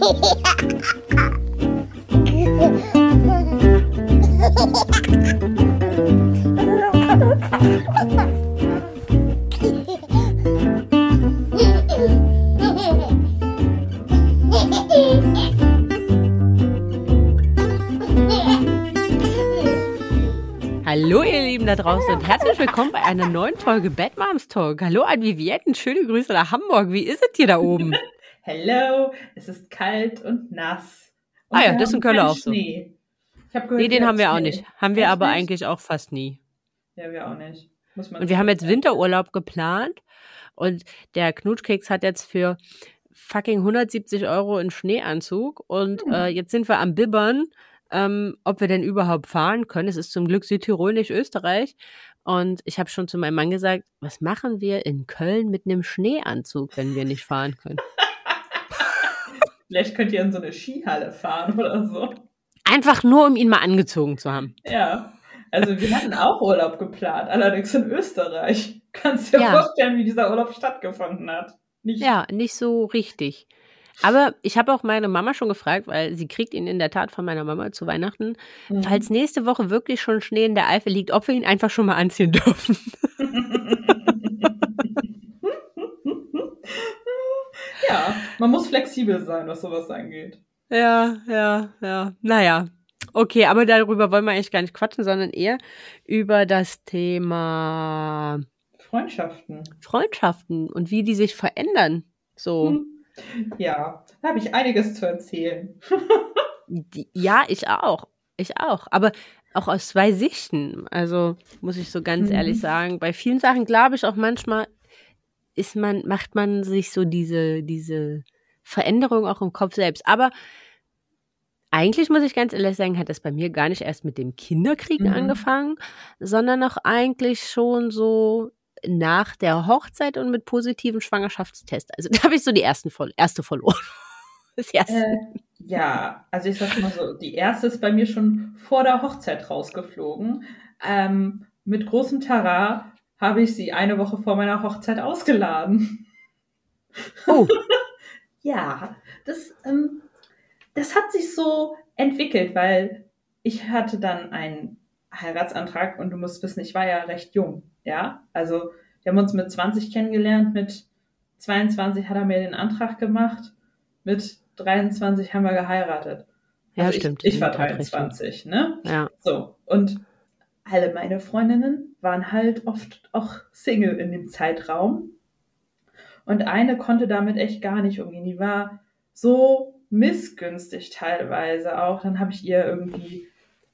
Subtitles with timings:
[0.00, 0.14] Hallo
[21.22, 24.80] ihr Lieben da draußen und herzlich willkommen bei einer neuen Folge Bad Moms Talk.
[24.80, 26.92] Hallo an Viviette, schöne Grüße nach Hamburg.
[26.92, 27.94] Wie ist es hier da oben?
[28.48, 31.12] Hello, es ist kalt und nass.
[31.48, 32.50] Und ah ja, das ist in Köln auch so.
[32.50, 32.94] Schnee.
[33.50, 34.34] Ich hab gehört, nee, den haben wir Schnee.
[34.34, 34.64] auch nicht.
[34.78, 35.36] Haben wir Echt aber nicht?
[35.36, 36.40] eigentlich auch fast nie.
[36.96, 37.68] Ja, wir auch nicht.
[37.94, 40.00] und wir haben jetzt Winterurlaub geplant
[40.54, 40.84] und
[41.14, 42.56] der Knutschkeks hat jetzt für
[43.12, 46.12] fucking 170 Euro einen Schneeanzug und hm.
[46.14, 47.44] äh, jetzt sind wir am Bibbern
[47.90, 49.88] ähm, ob wir denn überhaupt fahren können.
[49.88, 51.74] Es ist zum Glück Südtirol, nicht Österreich.
[52.22, 55.82] Und ich habe schon zu meinem Mann gesagt, was machen wir in Köln mit einem
[55.82, 57.78] Schneeanzug, wenn wir nicht fahren können?
[59.68, 62.14] Vielleicht könnt ihr in so eine Skihalle fahren oder so.
[62.64, 64.56] Einfach nur, um ihn mal angezogen zu haben.
[64.64, 65.12] Ja.
[65.50, 68.80] Also wir hatten auch Urlaub geplant, allerdings in Österreich.
[68.92, 69.50] Kannst dir ja.
[69.50, 71.52] vorstellen, wie dieser Urlaub stattgefunden hat.
[71.82, 73.46] Nicht ja, nicht so richtig.
[74.02, 77.10] Aber ich habe auch meine Mama schon gefragt, weil sie kriegt ihn in der Tat
[77.10, 78.36] von meiner Mama zu Weihnachten,
[78.68, 78.82] mhm.
[78.82, 81.86] falls nächste Woche wirklich schon Schnee in der Eifel liegt, ob wir ihn einfach schon
[81.86, 82.76] mal anziehen dürfen.
[87.88, 90.40] ja, man muss flexibel sein, was sowas angeht.
[90.70, 92.12] Ja, ja, ja.
[92.20, 92.66] Naja.
[93.14, 95.58] Okay, aber darüber wollen wir eigentlich gar nicht quatschen, sondern eher
[96.04, 98.40] über das Thema
[98.78, 99.64] Freundschaften.
[99.80, 102.04] Freundschaften und wie die sich verändern.
[102.36, 102.70] So.
[102.70, 103.04] Hm.
[103.58, 105.80] Ja, da habe ich einiges zu erzählen.
[107.12, 108.08] ja, ich auch.
[108.36, 108.86] Ich auch.
[108.90, 109.12] Aber
[109.54, 110.86] auch aus zwei Sichten.
[110.90, 112.36] Also muss ich so ganz mhm.
[112.36, 112.98] ehrlich sagen.
[112.98, 114.68] Bei vielen Sachen glaube ich auch manchmal
[115.58, 118.22] ist man, macht man sich so diese, diese
[118.62, 120.06] Veränderung auch im Kopf selbst.
[120.06, 120.30] Aber
[121.70, 124.36] eigentlich muss ich ganz ehrlich sagen, hat das bei mir gar nicht erst mit dem
[124.36, 125.12] Kinderkrieg mhm.
[125.12, 125.76] angefangen,
[126.18, 128.50] sondern auch eigentlich schon so
[128.86, 131.90] nach der Hochzeit und mit positiven Schwangerschaftstest.
[131.96, 133.76] Also da habe ich so die ersten erste verloren.
[134.56, 134.92] Das erste.
[134.92, 135.16] Äh,
[135.60, 139.48] ja, also ich sag mal so, die erste ist bei mir schon vor der Hochzeit
[139.48, 140.42] rausgeflogen.
[140.84, 146.06] Ähm, mit großem Tara habe ich sie eine Woche vor meiner Hochzeit ausgeladen.
[147.26, 147.46] Oh.
[148.42, 150.02] ja, das, ähm,
[150.74, 153.04] das hat sich so entwickelt, weil
[153.42, 154.78] ich hatte dann einen
[155.12, 157.62] Heiratsantrag und du musst wissen, ich war ja recht jung.
[157.84, 158.70] Ja, also
[159.02, 160.84] wir haben uns mit 20 kennengelernt, mit
[161.38, 163.52] 22 hat er mir den Antrag gemacht,
[164.04, 166.26] mit 23 haben wir geheiratet.
[166.74, 167.24] Ja, also stimmt.
[167.24, 168.78] Ich, ich war 23, ne?
[168.84, 169.10] Ja.
[169.20, 170.00] So, und
[170.64, 175.10] alle meine Freundinnen waren halt oft auch Single in dem Zeitraum.
[176.24, 178.24] Und eine konnte damit echt gar nicht umgehen.
[178.24, 178.80] Die war
[179.12, 182.02] so missgünstig teilweise auch.
[182.02, 183.26] Dann habe ich ihr irgendwie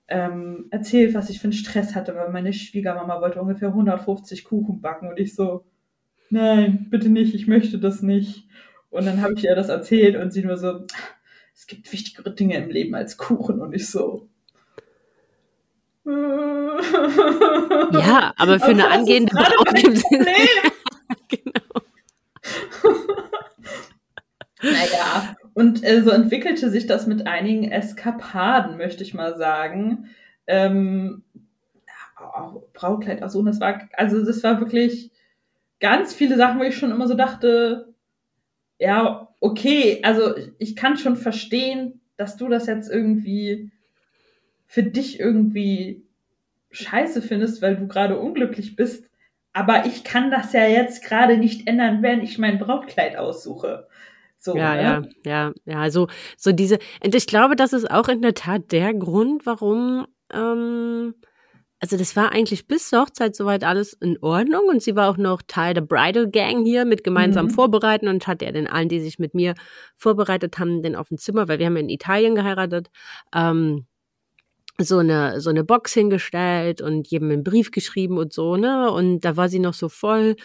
[0.08, 4.80] ähm, erzählt, was ich für einen Stress hatte, weil meine Schwiegermama wollte ungefähr 150 Kuchen
[4.80, 5.64] backen und ich so,
[6.30, 8.48] nein, bitte nicht, ich möchte das nicht.
[8.90, 10.86] Und dann habe ich ihr das erzählt und sie nur so,
[11.54, 14.28] es gibt wichtigere Dinge im Leben als Kuchen und ich so.
[17.92, 20.04] Ja, aber für eine angehende Braut gibt es.
[21.28, 21.80] genau.
[24.62, 30.10] naja, und äh, so entwickelte sich das mit einigen Eskapaden, möchte ich mal sagen.
[30.46, 31.22] Ähm,
[32.16, 35.10] auch Brautkleid, ach so, das war, also das war wirklich
[35.80, 37.94] ganz viele Sachen, wo ich schon immer so dachte,
[38.78, 43.70] ja, okay, also ich kann schon verstehen, dass du das jetzt irgendwie
[44.66, 46.04] für dich irgendwie
[46.70, 49.08] scheiße findest, weil du gerade unglücklich bist.
[49.52, 53.86] Aber ich kann das ja jetzt gerade nicht ändern, wenn ich mein Brautkleid aussuche.
[54.44, 54.82] So, ja, ne?
[54.82, 58.72] ja, ja, ja, so, so diese, und ich glaube, das ist auch in der Tat
[58.72, 61.14] der Grund, warum, ähm,
[61.80, 65.16] also das war eigentlich bis zur Hochzeit soweit alles in Ordnung und sie war auch
[65.16, 67.50] noch Teil der Bridal Gang hier mit gemeinsam mhm.
[67.50, 69.54] Vorbereiten und hat ja den allen, die sich mit mir
[69.96, 72.90] vorbereitet haben, den auf dem Zimmer, weil wir haben in Italien geheiratet,
[73.34, 73.86] ähm,
[74.78, 79.20] so eine, so eine Box hingestellt und jedem einen Brief geschrieben und so, ne, und
[79.20, 80.36] da war sie noch so voll,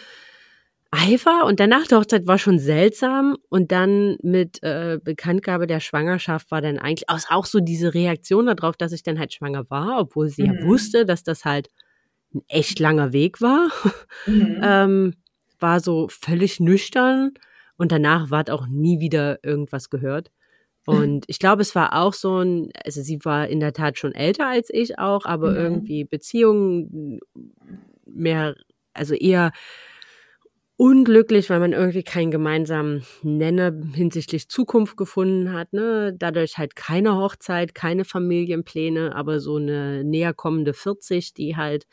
[0.92, 6.50] Eifer und danach der Hochzeit war schon seltsam und dann mit äh, Bekanntgabe der Schwangerschaft
[6.50, 10.30] war dann eigentlich auch so diese Reaktion darauf, dass ich dann halt schwanger war, obwohl
[10.30, 10.54] sie mhm.
[10.54, 11.70] ja wusste, dass das halt
[12.34, 13.70] ein echt langer Weg war,
[14.26, 14.60] mhm.
[14.64, 15.14] ähm,
[15.60, 17.34] war so völlig nüchtern
[17.78, 20.32] und danach war auch nie wieder irgendwas gehört.
[20.90, 24.14] Und ich glaube, es war auch so ein, also sie war in der Tat schon
[24.14, 25.58] älter als ich auch, aber mhm.
[25.58, 27.20] irgendwie Beziehungen
[28.06, 28.56] mehr,
[28.94, 29.52] also eher
[30.80, 35.74] unglücklich, weil man irgendwie keinen gemeinsamen Nenner hinsichtlich Zukunft gefunden hat.
[35.74, 36.16] Ne?
[36.18, 41.86] Dadurch halt keine Hochzeit, keine Familienpläne, aber so eine näher kommende 40, die halt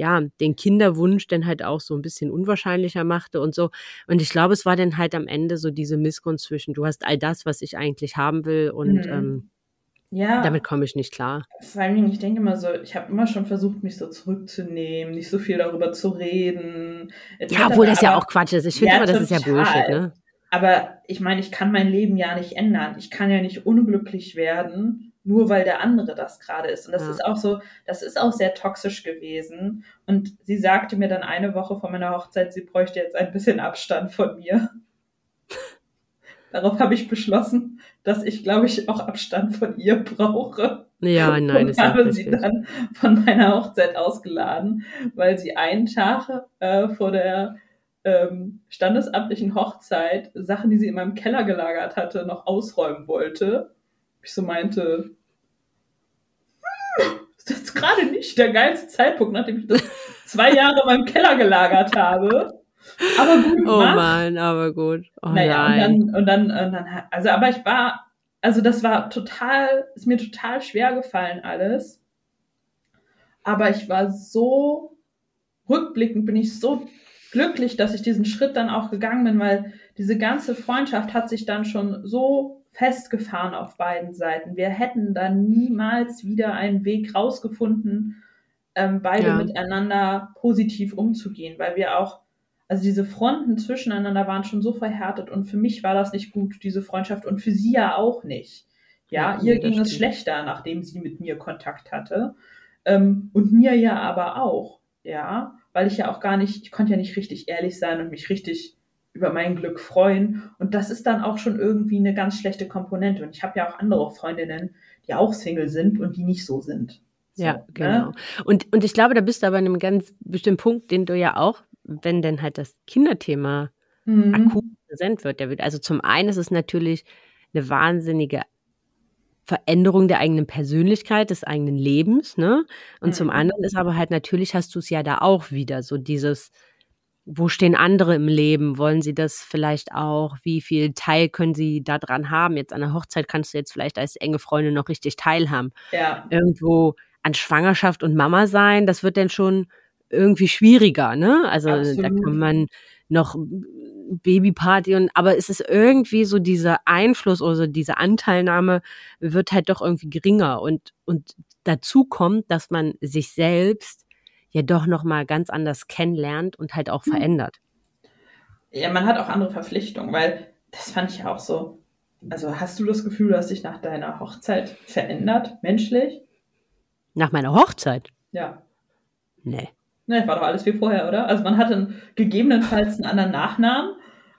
[0.00, 3.70] ja den Kinderwunsch dann halt auch so ein bisschen unwahrscheinlicher machte und so.
[4.08, 7.06] Und ich glaube, es war dann halt am Ende so diese Missgunst zwischen, du hast
[7.06, 9.12] all das, was ich eigentlich haben will und mhm.
[9.12, 9.50] ähm,
[10.12, 10.42] ja.
[10.42, 11.46] Damit komme ich nicht klar.
[11.60, 15.30] Vor allem, ich denke immer so, ich habe immer schon versucht, mich so zurückzunehmen, nicht
[15.30, 17.12] so viel darüber zu reden.
[17.48, 18.66] Ja, obwohl das ja auch Quatsch ist.
[18.66, 19.38] Ich finde ja, immer, das total.
[19.38, 20.12] ist ja Bullshit, ne?
[20.50, 22.96] Aber ich meine, ich kann mein Leben ja nicht ändern.
[22.98, 26.86] Ich kann ja nicht unglücklich werden, nur weil der andere das gerade ist.
[26.86, 27.10] Und das ja.
[27.10, 29.84] ist auch so, das ist auch sehr toxisch gewesen.
[30.06, 33.60] Und sie sagte mir dann eine Woche vor meiner Hochzeit, sie bräuchte jetzt ein bisschen
[33.60, 34.70] Abstand von mir.
[36.52, 40.86] Darauf habe ich beschlossen, dass ich, glaube ich, auch Abstand von ihr brauche.
[41.00, 44.84] Ja, nein, und habe sie dann von meiner Hochzeit ausgeladen,
[45.14, 46.28] weil sie einen Tag
[46.58, 47.56] äh, vor der
[48.04, 53.74] ähm, standesamtlichen Hochzeit Sachen, die sie in meinem Keller gelagert hatte, noch ausräumen wollte.
[54.22, 55.10] Ich so meinte,
[56.96, 59.82] hm, ist jetzt gerade nicht der geilste Zeitpunkt, nachdem ich das
[60.26, 62.60] zwei Jahre in meinem Keller gelagert habe.
[63.18, 65.06] Aber gut Oh Mann, aber gut.
[65.22, 66.02] Oh naja, nein.
[66.14, 68.06] Und dann, und dann, und dann, also, aber ich war,
[68.40, 72.00] also das war total, ist mir total schwer gefallen alles.
[73.42, 74.98] Aber ich war so,
[75.68, 76.86] rückblickend bin ich so
[77.32, 81.46] glücklich, dass ich diesen Schritt dann auch gegangen bin, weil diese ganze Freundschaft hat sich
[81.46, 84.56] dann schon so festgefahren auf beiden Seiten.
[84.56, 88.22] Wir hätten dann niemals wieder einen Weg rausgefunden,
[88.74, 89.36] ähm, beide ja.
[89.36, 92.20] miteinander positiv umzugehen, weil wir auch
[92.70, 96.62] also diese Fronten zwischeneinander waren schon so verhärtet und für mich war das nicht gut,
[96.62, 98.68] diese Freundschaft und für sie ja auch nicht.
[99.08, 99.86] Ja, ja ihr ging stimmt.
[99.88, 102.36] es schlechter, nachdem sie mit mir Kontakt hatte.
[102.84, 106.92] Ähm, und mir ja aber auch, ja, weil ich ja auch gar nicht, ich konnte
[106.92, 108.76] ja nicht richtig ehrlich sein und mich richtig
[109.12, 110.50] über mein Glück freuen.
[110.58, 113.22] Und das ist dann auch schon irgendwie eine ganz schlechte Komponente.
[113.22, 114.74] Und ich habe ja auch andere Freundinnen,
[115.06, 117.02] die auch Single sind und die nicht so sind.
[117.32, 117.64] So, ja, ne?
[117.74, 118.06] genau.
[118.06, 118.12] Ne?
[118.44, 121.16] Und, und ich glaube, da bist du aber an einem ganz bestimmten Punkt, den du
[121.16, 123.70] ja auch wenn denn halt das Kinderthema
[124.04, 124.34] mhm.
[124.34, 125.40] akut präsent wird.
[125.40, 125.60] Der wird.
[125.60, 127.04] Also zum einen ist es natürlich
[127.52, 128.42] eine wahnsinnige
[129.42, 132.64] Veränderung der eigenen Persönlichkeit, des eigenen Lebens, ne?
[133.00, 133.14] Und mhm.
[133.14, 136.52] zum anderen ist aber halt natürlich hast du es ja da auch wieder so dieses
[137.24, 138.78] wo stehen andere im Leben?
[138.78, 140.36] Wollen sie das vielleicht auch?
[140.42, 142.56] Wie viel Teil können sie da dran haben?
[142.56, 145.72] Jetzt an der Hochzeit kannst du jetzt vielleicht als enge Freundin noch richtig teilhaben.
[145.92, 146.26] Ja.
[146.30, 149.66] Irgendwo an Schwangerschaft und Mama sein, das wird dann schon
[150.08, 151.48] irgendwie schwieriger, ne?
[151.48, 152.04] Also Absolut.
[152.04, 152.66] da kann man
[153.08, 153.36] noch
[154.10, 158.82] Babyparty und aber es ist irgendwie so dieser Einfluss oder diese Anteilnahme
[159.20, 161.34] wird halt doch irgendwie geringer und und
[161.64, 163.99] dazu kommt, dass man sich selbst
[164.50, 167.12] ja doch noch mal ganz anders kennenlernt und halt auch hm.
[167.12, 167.56] verändert.
[168.70, 171.82] Ja, man hat auch andere Verpflichtungen, weil das fand ich ja auch so.
[172.28, 176.20] Also hast du das Gefühl, du hast dich nach deiner Hochzeit verändert, menschlich?
[177.14, 178.10] Nach meiner Hochzeit?
[178.30, 178.62] Ja.
[179.42, 179.70] Nee.
[180.06, 181.26] Ne, war doch alles wie vorher, oder?
[181.26, 183.94] Also man hatte gegebenenfalls einen anderen Nachnamen,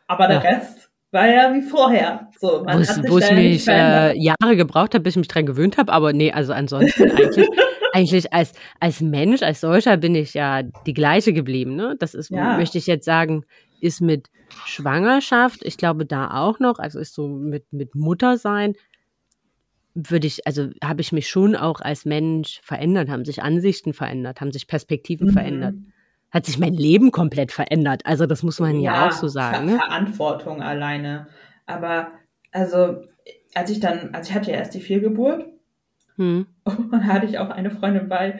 [0.07, 0.49] aber der ja.
[0.49, 2.29] Rest war ja wie vorher.
[2.39, 5.91] So, man wo es mich äh, Jahre gebraucht hat, bis ich mich dran gewöhnt habe,
[5.91, 7.47] aber nee, also ansonsten eigentlich,
[7.93, 11.75] eigentlich als, als Mensch, als solcher bin ich ja die gleiche geblieben.
[11.75, 11.95] Ne?
[11.99, 12.57] Das ist, ja.
[12.57, 13.43] möchte ich jetzt sagen,
[13.81, 14.29] ist mit
[14.65, 18.75] Schwangerschaft, ich glaube da auch noch, also ist so mit, mit Muttersein,
[19.93, 24.39] würde ich, also habe ich mich schon auch als Mensch verändert, haben sich Ansichten verändert,
[24.39, 25.33] haben sich Perspektiven mhm.
[25.33, 25.75] verändert.
[26.31, 28.05] Hat sich mein Leben komplett verändert.
[28.05, 29.67] Also das muss man ja, ja auch so sagen.
[29.67, 29.79] Ver ne?
[29.79, 31.27] Verantwortung alleine.
[31.65, 32.11] Aber
[32.51, 33.03] also,
[33.53, 35.45] als ich dann, also ich hatte ja erst die Fehlgeburt
[36.15, 36.47] hm.
[36.63, 38.39] und dann hatte ich auch eine Freundin bei,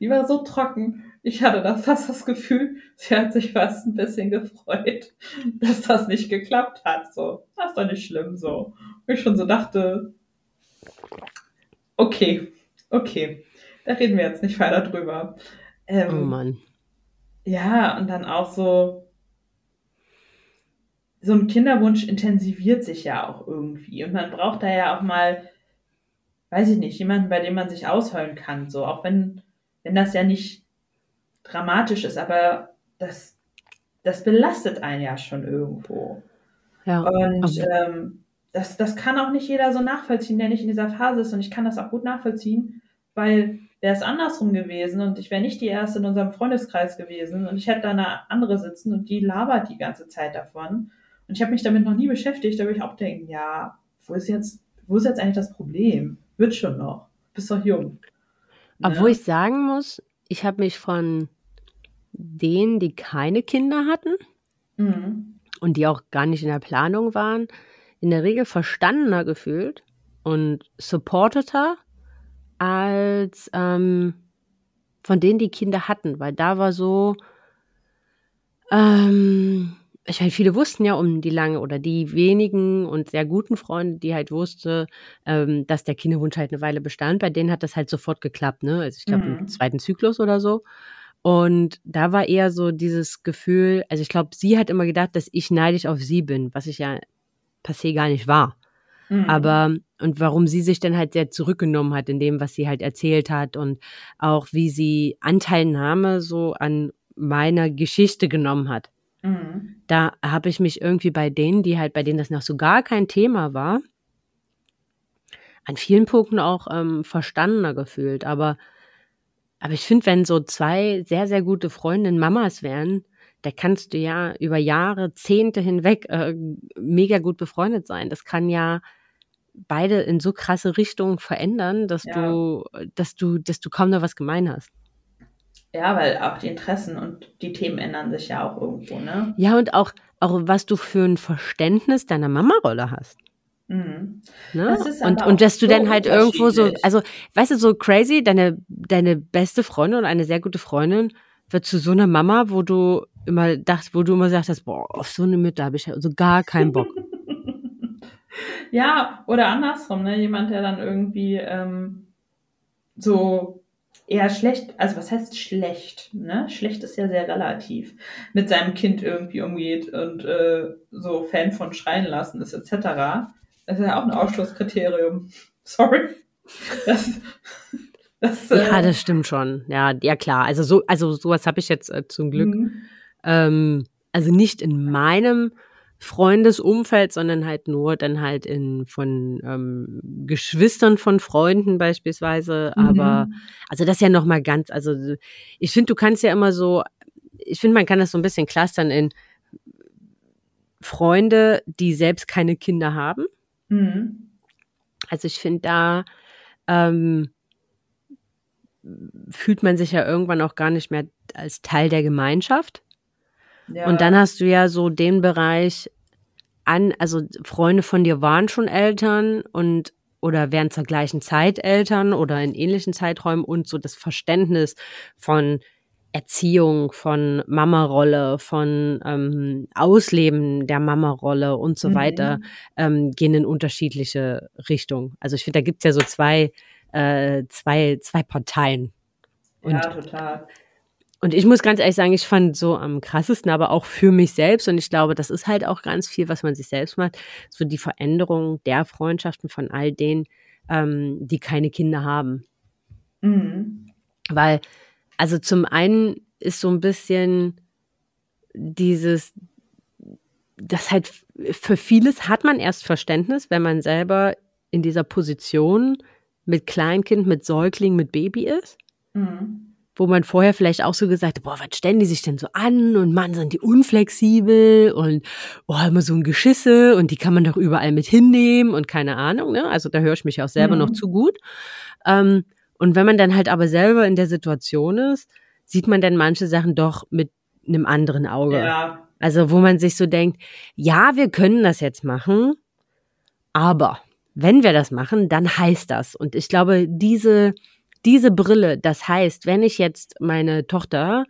[0.00, 1.04] die war so trocken.
[1.22, 5.14] Ich hatte da fast das Gefühl, sie hat sich fast ein bisschen gefreut,
[5.60, 7.14] dass das nicht geklappt hat.
[7.14, 8.74] So, das ist doch nicht schlimm so.
[9.06, 10.14] Und ich schon so dachte,
[11.96, 12.52] Okay,
[12.90, 13.44] okay.
[13.84, 15.36] Da reden wir jetzt nicht weiter drüber.
[15.86, 16.58] Ähm, oh Mann.
[17.44, 19.08] Ja, und dann auch so,
[21.20, 24.04] so ein Kinderwunsch intensiviert sich ja auch irgendwie.
[24.04, 25.48] Und man braucht da ja auch mal,
[26.50, 28.70] weiß ich nicht, jemanden, bei dem man sich ausheulen kann.
[28.70, 29.42] So, auch wenn,
[29.82, 30.64] wenn das ja nicht
[31.44, 33.36] dramatisch ist, aber das,
[34.02, 36.22] das belastet einen ja schon irgendwo.
[36.84, 37.00] Ja.
[37.00, 37.66] Und okay.
[37.70, 41.32] ähm, das, das kann auch nicht jeder so nachvollziehen, der nicht in dieser Phase ist.
[41.32, 42.82] Und ich kann das auch gut nachvollziehen,
[43.14, 47.46] weil wäre es andersrum gewesen und ich wäre nicht die Erste in unserem Freundeskreis gewesen
[47.48, 50.92] und ich hätte da eine andere sitzen und die labert die ganze Zeit davon.
[51.26, 54.14] Und ich habe mich damit noch nie beschäftigt, da würde ich auch denken, ja, wo
[54.14, 56.18] ist jetzt, wo ist jetzt eigentlich das Problem?
[56.36, 57.08] Wird schon noch.
[57.34, 57.98] Bist doch jung.
[58.78, 58.88] Ne?
[58.88, 61.28] Obwohl ich sagen muss, ich habe mich von
[62.12, 64.14] denen, die keine Kinder hatten,
[64.76, 65.40] mhm.
[65.60, 67.48] und die auch gar nicht in der Planung waren,
[68.00, 69.82] in der Regel verstandener gefühlt
[70.22, 71.78] und supporteter
[72.62, 74.14] als ähm,
[75.02, 77.16] von denen die Kinder hatten, weil da war so,
[78.70, 83.56] ähm, ich meine, viele wussten ja um die lange oder die wenigen und sehr guten
[83.56, 84.86] Freunde, die halt wusste,
[85.26, 87.18] ähm, dass der Kinderwunsch halt eine Weile bestand.
[87.18, 88.80] Bei denen hat das halt sofort geklappt, ne?
[88.80, 89.38] Also ich glaube mhm.
[89.40, 90.62] im zweiten Zyklus oder so.
[91.22, 95.28] Und da war eher so dieses Gefühl, also ich glaube, sie hat immer gedacht, dass
[95.32, 97.00] ich neidisch auf sie bin, was ich ja
[97.64, 98.56] passé gar nicht war.
[99.12, 99.28] Mhm.
[99.28, 102.80] Aber, und warum sie sich dann halt sehr zurückgenommen hat in dem, was sie halt
[102.80, 103.78] erzählt hat und
[104.18, 108.90] auch wie sie Anteilnahme so an meiner Geschichte genommen hat.
[109.20, 109.82] Mhm.
[109.86, 112.82] Da habe ich mich irgendwie bei denen, die halt, bei denen das noch so gar
[112.82, 113.82] kein Thema war,
[115.66, 118.24] an vielen Punkten auch ähm, verstandener gefühlt.
[118.24, 118.56] Aber,
[119.60, 123.04] aber ich finde, wenn so zwei sehr, sehr gute Freundinnen Mamas wären,
[123.42, 126.34] da kannst du ja über Jahre, Zehnte hinweg äh,
[126.80, 128.08] mega gut befreundet sein.
[128.08, 128.80] Das kann ja
[129.54, 132.14] beide in so krasse Richtungen verändern, dass ja.
[132.14, 134.70] du, dass du, dass du kaum noch was gemein hast.
[135.74, 139.34] Ja, weil auch die Interessen und die Themen ändern sich ja auch irgendwo, ne?
[139.38, 143.16] Ja, und auch, auch was du für ein Verständnis deiner Mama-Rolle hast.
[143.68, 144.20] Mhm.
[144.52, 144.78] Ne?
[145.02, 147.00] und, und dass du so dann halt irgendwo so, also,
[147.34, 151.12] weißt du, so crazy, deine, deine beste Freundin und eine sehr gute Freundin
[151.48, 155.08] wird zu so einer Mama, wo du immer dachtest, wo du immer sagst, boah, auf
[155.08, 156.88] so eine Mütter habe ich ja so gar keinen Bock.
[158.70, 160.18] ja, oder andersrum, ne?
[160.18, 162.06] Jemand, der dann irgendwie ähm,
[162.96, 163.62] so
[164.06, 166.48] eher schlecht, also was heißt schlecht, ne?
[166.48, 167.94] Schlecht ist ja sehr relativ,
[168.32, 172.70] mit seinem Kind irgendwie umgeht und äh, so Fan von schreien lassen ist, etc.
[173.66, 175.30] Das ist ja auch ein Ausschlusskriterium.
[175.64, 176.08] Sorry.
[176.86, 177.10] Das,
[178.20, 179.64] das, äh, ja, das stimmt schon.
[179.68, 180.44] Ja, ja klar.
[180.44, 182.54] Also so, also sowas habe ich jetzt äh, zum Glück.
[182.54, 182.82] Mhm.
[183.24, 185.52] Ähm, also nicht in meinem
[186.02, 192.72] Freundesumfeld, sondern halt nur dann halt in von ähm, Geschwistern von Freunden beispielsweise.
[192.76, 192.84] Mhm.
[192.84, 193.28] Aber
[193.68, 194.70] also das ja noch mal ganz.
[194.70, 195.14] Also
[195.60, 196.82] ich finde, du kannst ja immer so.
[197.38, 199.10] Ich finde, man kann das so ein bisschen clustern in
[200.80, 203.26] Freunde, die selbst keine Kinder haben.
[203.68, 204.30] Mhm.
[205.08, 206.04] Also ich finde, da
[206.66, 207.30] ähm,
[209.30, 211.04] fühlt man sich ja irgendwann auch gar nicht mehr
[211.34, 212.82] als Teil der Gemeinschaft.
[213.74, 213.86] Ja.
[213.86, 215.90] Und dann hast du ja so den Bereich
[216.64, 222.12] an, also Freunde von dir waren schon Eltern und oder wären zur gleichen Zeit Eltern
[222.12, 224.76] oder in ähnlichen Zeiträumen und so das Verständnis
[225.16, 225.58] von
[226.12, 231.94] Erziehung, von Mama-Rolle, von ähm, Ausleben der Mama-Rolle und so mhm.
[231.94, 232.38] weiter
[232.76, 235.16] ähm, gehen in unterschiedliche Richtungen.
[235.20, 236.52] Also ich finde, da gibt's ja so zwei,
[236.92, 238.92] äh, zwei, zwei Parteien.
[239.62, 240.46] Und ja, total.
[241.24, 244.32] Und ich muss ganz ehrlich sagen, ich fand so am krassesten, aber auch für mich
[244.32, 244.66] selbst.
[244.66, 247.16] Und ich glaube, das ist halt auch ganz viel, was man sich selbst macht.
[247.48, 250.24] So die Veränderung der Freundschaften von all denen,
[250.68, 252.44] ähm, die keine Kinder haben.
[253.20, 253.92] Mhm.
[254.30, 254.60] Weil,
[255.16, 257.60] also zum einen ist so ein bisschen
[258.52, 259.32] dieses,
[260.56, 261.08] das halt
[261.52, 264.34] für vieles hat man erst Verständnis, wenn man selber
[264.72, 265.98] in dieser Position
[266.46, 268.76] mit Kleinkind, mit Säugling, mit Baby ist.
[269.12, 272.38] Mhm wo man vorher vielleicht auch so gesagt hat, boah, was stellen die sich denn
[272.38, 275.26] so an und Mann, sind die unflexibel und
[275.66, 279.16] boah, immer so ein Geschisse und die kann man doch überall mit hinnehmen und keine
[279.16, 279.68] Ahnung, ne?
[279.68, 280.80] Also da höre ich mich auch selber mhm.
[280.80, 281.36] noch zu gut.
[282.06, 282.44] Ähm,
[282.78, 285.28] und wenn man dann halt aber selber in der Situation ist,
[285.64, 287.30] sieht man dann manche Sachen doch mit
[287.66, 288.58] einem anderen Auge.
[288.58, 289.08] Ja.
[289.20, 290.42] Also wo man sich so denkt,
[290.74, 292.54] ja, wir können das jetzt machen,
[293.52, 294.00] aber
[294.34, 296.14] wenn wir das machen, dann heißt das.
[296.14, 297.54] Und ich glaube, diese
[298.04, 301.24] diese Brille, das heißt, wenn ich jetzt meine Tochter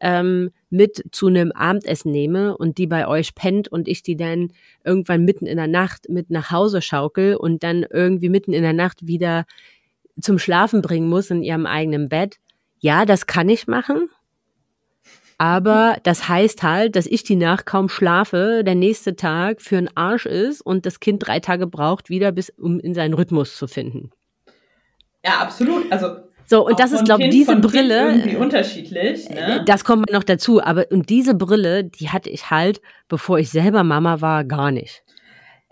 [0.00, 4.52] ähm, mit zu einem Abendessen nehme und die bei euch pennt und ich die dann
[4.84, 8.72] irgendwann mitten in der Nacht mit nach Hause schaukel und dann irgendwie mitten in der
[8.72, 9.44] Nacht wieder
[10.20, 12.38] zum Schlafen bringen muss in ihrem eigenen Bett.
[12.80, 14.08] Ja, das kann ich machen.
[15.38, 19.90] Aber das heißt halt, dass ich die Nacht kaum schlafe, der nächste Tag für einen
[19.96, 23.66] Arsch ist und das Kind drei Tage braucht, wieder bis, um in seinen Rhythmus zu
[23.66, 24.10] finden.
[25.24, 25.90] Ja, absolut.
[25.92, 28.10] Also so, und das ist, glaube ich, diese Brille.
[28.10, 29.30] Irgendwie unterschiedlich.
[29.30, 29.60] Ne?
[29.60, 30.62] Äh, das kommt noch dazu.
[30.62, 35.02] Aber und diese Brille, die hatte ich halt, bevor ich selber Mama war, gar nicht.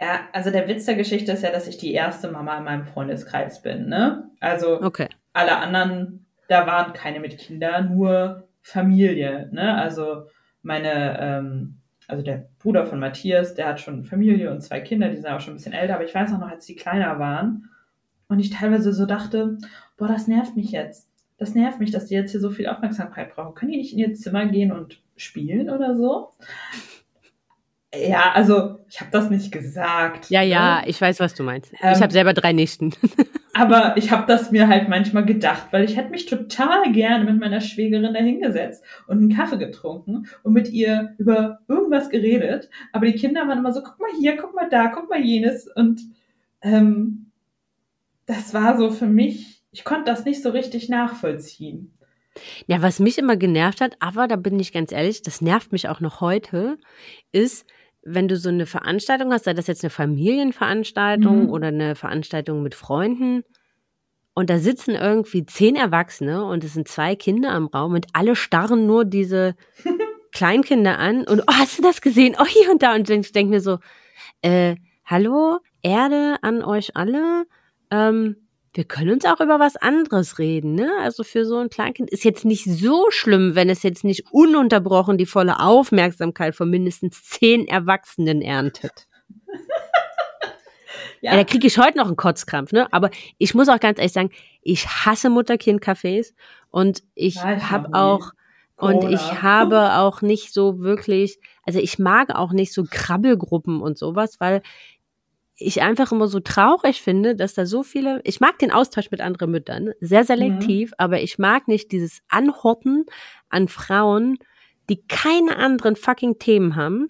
[0.00, 2.86] Ja, also der Witz der Geschichte ist ja, dass ich die erste Mama in meinem
[2.86, 3.88] Freundeskreis bin.
[3.88, 4.30] Ne?
[4.40, 5.08] Also okay.
[5.34, 9.50] alle anderen, da waren keine mit Kindern, nur Familie.
[9.52, 9.74] Ne?
[9.74, 10.28] Also
[10.62, 15.16] meine, ähm, also der Bruder von Matthias, der hat schon Familie und zwei Kinder, die
[15.16, 17.68] sind auch schon ein bisschen älter, aber ich weiß auch noch, als die kleiner waren
[18.30, 19.58] und ich teilweise so dachte,
[19.96, 21.08] boah, das nervt mich jetzt.
[21.36, 23.54] Das nervt mich, dass die jetzt hier so viel Aufmerksamkeit brauchen.
[23.54, 26.30] Können die nicht in ihr Zimmer gehen und spielen oder so?
[27.92, 30.30] Ja, also ich habe das nicht gesagt.
[30.30, 30.88] Ja, ja, ne?
[30.88, 31.72] ich weiß, was du meinst.
[31.82, 32.92] Ähm, ich habe selber drei Nichten.
[33.52, 37.40] Aber ich habe das mir halt manchmal gedacht, weil ich hätte mich total gerne mit
[37.40, 42.70] meiner Schwägerin da hingesetzt und einen Kaffee getrunken und mit ihr über irgendwas geredet.
[42.92, 45.66] Aber die Kinder waren immer so, guck mal hier, guck mal da, guck mal jenes.
[45.66, 46.00] Und
[46.62, 47.29] ähm,
[48.30, 51.96] das war so für mich, ich konnte das nicht so richtig nachvollziehen.
[52.66, 55.88] Ja, was mich immer genervt hat, aber da bin ich ganz ehrlich, das nervt mich
[55.88, 56.78] auch noch heute,
[57.32, 57.66] ist,
[58.02, 61.50] wenn du so eine Veranstaltung hast, sei das jetzt eine Familienveranstaltung Mhm.
[61.50, 63.42] oder eine Veranstaltung mit Freunden,
[64.32, 68.36] und da sitzen irgendwie zehn Erwachsene und es sind zwei Kinder im Raum und alle
[68.36, 69.54] starren nur diese
[70.32, 72.36] Kleinkinder an und oh, hast du das gesehen?
[72.38, 72.94] Oh, hier und da.
[72.94, 73.78] Und ich denke mir so,
[74.40, 77.44] äh, hallo, Erde an euch alle.
[77.90, 78.36] Ähm,
[78.72, 80.90] wir können uns auch über was anderes reden, ne?
[81.00, 85.18] Also für so ein Kleinkind ist jetzt nicht so schlimm, wenn es jetzt nicht ununterbrochen
[85.18, 89.08] die volle Aufmerksamkeit von mindestens zehn Erwachsenen erntet.
[91.20, 92.90] Ja, da kriege ich heute noch einen Kotzkrampf, ne?
[92.92, 94.30] Aber ich muss auch ganz ehrlich sagen,
[94.62, 96.32] ich hasse Mutter-Kind-Cafés
[96.70, 98.30] und ich Ja, habe auch
[98.76, 103.98] und ich habe auch nicht so wirklich, also ich mag auch nicht so Krabbelgruppen und
[103.98, 104.62] sowas, weil
[105.60, 109.20] ich einfach immer so traurig finde, dass da so viele, ich mag den Austausch mit
[109.20, 113.06] anderen Müttern, sehr selektiv, aber ich mag nicht dieses Anhorten
[113.48, 114.38] an Frauen,
[114.88, 117.06] die keine anderen fucking Themen haben,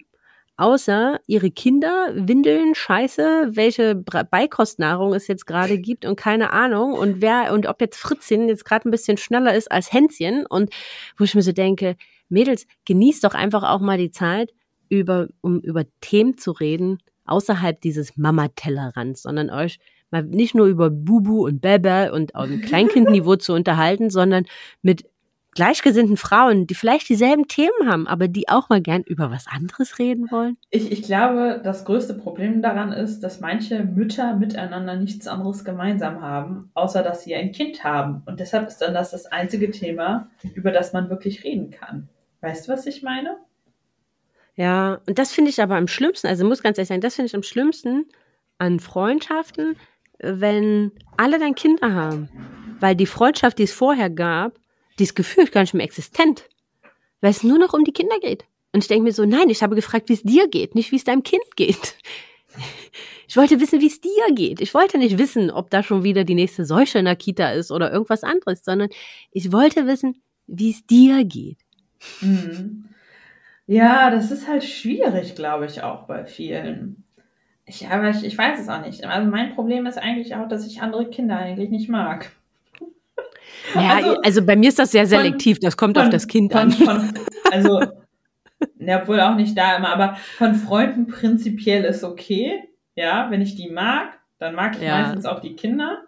[0.57, 7.21] außer ihre Kinder, Windeln, Scheiße, welche Beikostnahrung es jetzt gerade gibt und keine Ahnung und
[7.21, 10.71] wer und ob jetzt Fritzchen jetzt gerade ein bisschen schneller ist als Hänschen und
[11.17, 11.95] wo ich mir so denke,
[12.29, 14.51] Mädels, genießt doch einfach auch mal die Zeit,
[14.89, 19.79] über, um über Themen zu reden, außerhalb dieses Mama-Tellerrands, sondern euch
[20.11, 24.45] mal nicht nur über Bubu und Bebe und auf dem Kleinkindniveau zu unterhalten, sondern
[24.81, 25.05] mit
[25.53, 29.99] gleichgesinnten Frauen, die vielleicht dieselben Themen haben, aber die auch mal gern über was anderes
[29.99, 30.57] reden wollen.
[30.69, 36.21] Ich, ich glaube, das größte Problem daran ist, dass manche Mütter miteinander nichts anderes gemeinsam
[36.21, 38.23] haben, außer dass sie ein Kind haben.
[38.25, 42.07] Und deshalb ist dann das das einzige Thema, über das man wirklich reden kann.
[42.39, 43.37] Weißt du, was ich meine?
[44.61, 47.25] Ja, und das finde ich aber am schlimmsten, also muss ganz ehrlich sagen, das finde
[47.25, 48.05] ich am schlimmsten
[48.59, 49.75] an Freundschaften,
[50.19, 52.29] wenn alle dann Kinder haben.
[52.79, 54.59] Weil die Freundschaft, die es vorher gab,
[54.99, 56.47] die ist gefühlt gar nicht mehr existent.
[57.21, 58.45] Weil es nur noch um die Kinder geht.
[58.71, 60.97] Und ich denke mir so, nein, ich habe gefragt, wie es dir geht, nicht wie
[60.97, 61.95] es deinem Kind geht.
[63.27, 64.59] Ich wollte wissen, wie es dir geht.
[64.59, 67.71] Ich wollte nicht wissen, ob da schon wieder die nächste Seuche in der Kita ist
[67.71, 68.89] oder irgendwas anderes, sondern
[69.31, 71.59] ich wollte wissen, wie es dir geht.
[72.19, 72.90] Mhm.
[73.67, 77.03] Ja, das ist halt schwierig, glaube ich, auch bei vielen.
[77.65, 79.05] Ich, aber ich, ich weiß es auch nicht.
[79.05, 82.31] Also mein Problem ist eigentlich auch, dass ich andere Kinder eigentlich nicht mag.
[83.75, 86.27] Ja, also, Also, bei mir ist das sehr von- selektiv, das kommt auf Von- das
[86.27, 86.71] Kind von, an.
[86.71, 87.13] Von,
[87.51, 87.81] also,
[88.79, 92.63] ja, wohl auch nicht da immer, aber von Freunden prinzipiell ist okay.
[92.95, 95.01] Ja, wenn ich die mag, dann mag ich Ja.
[95.01, 96.03] meistens auch die Kinder.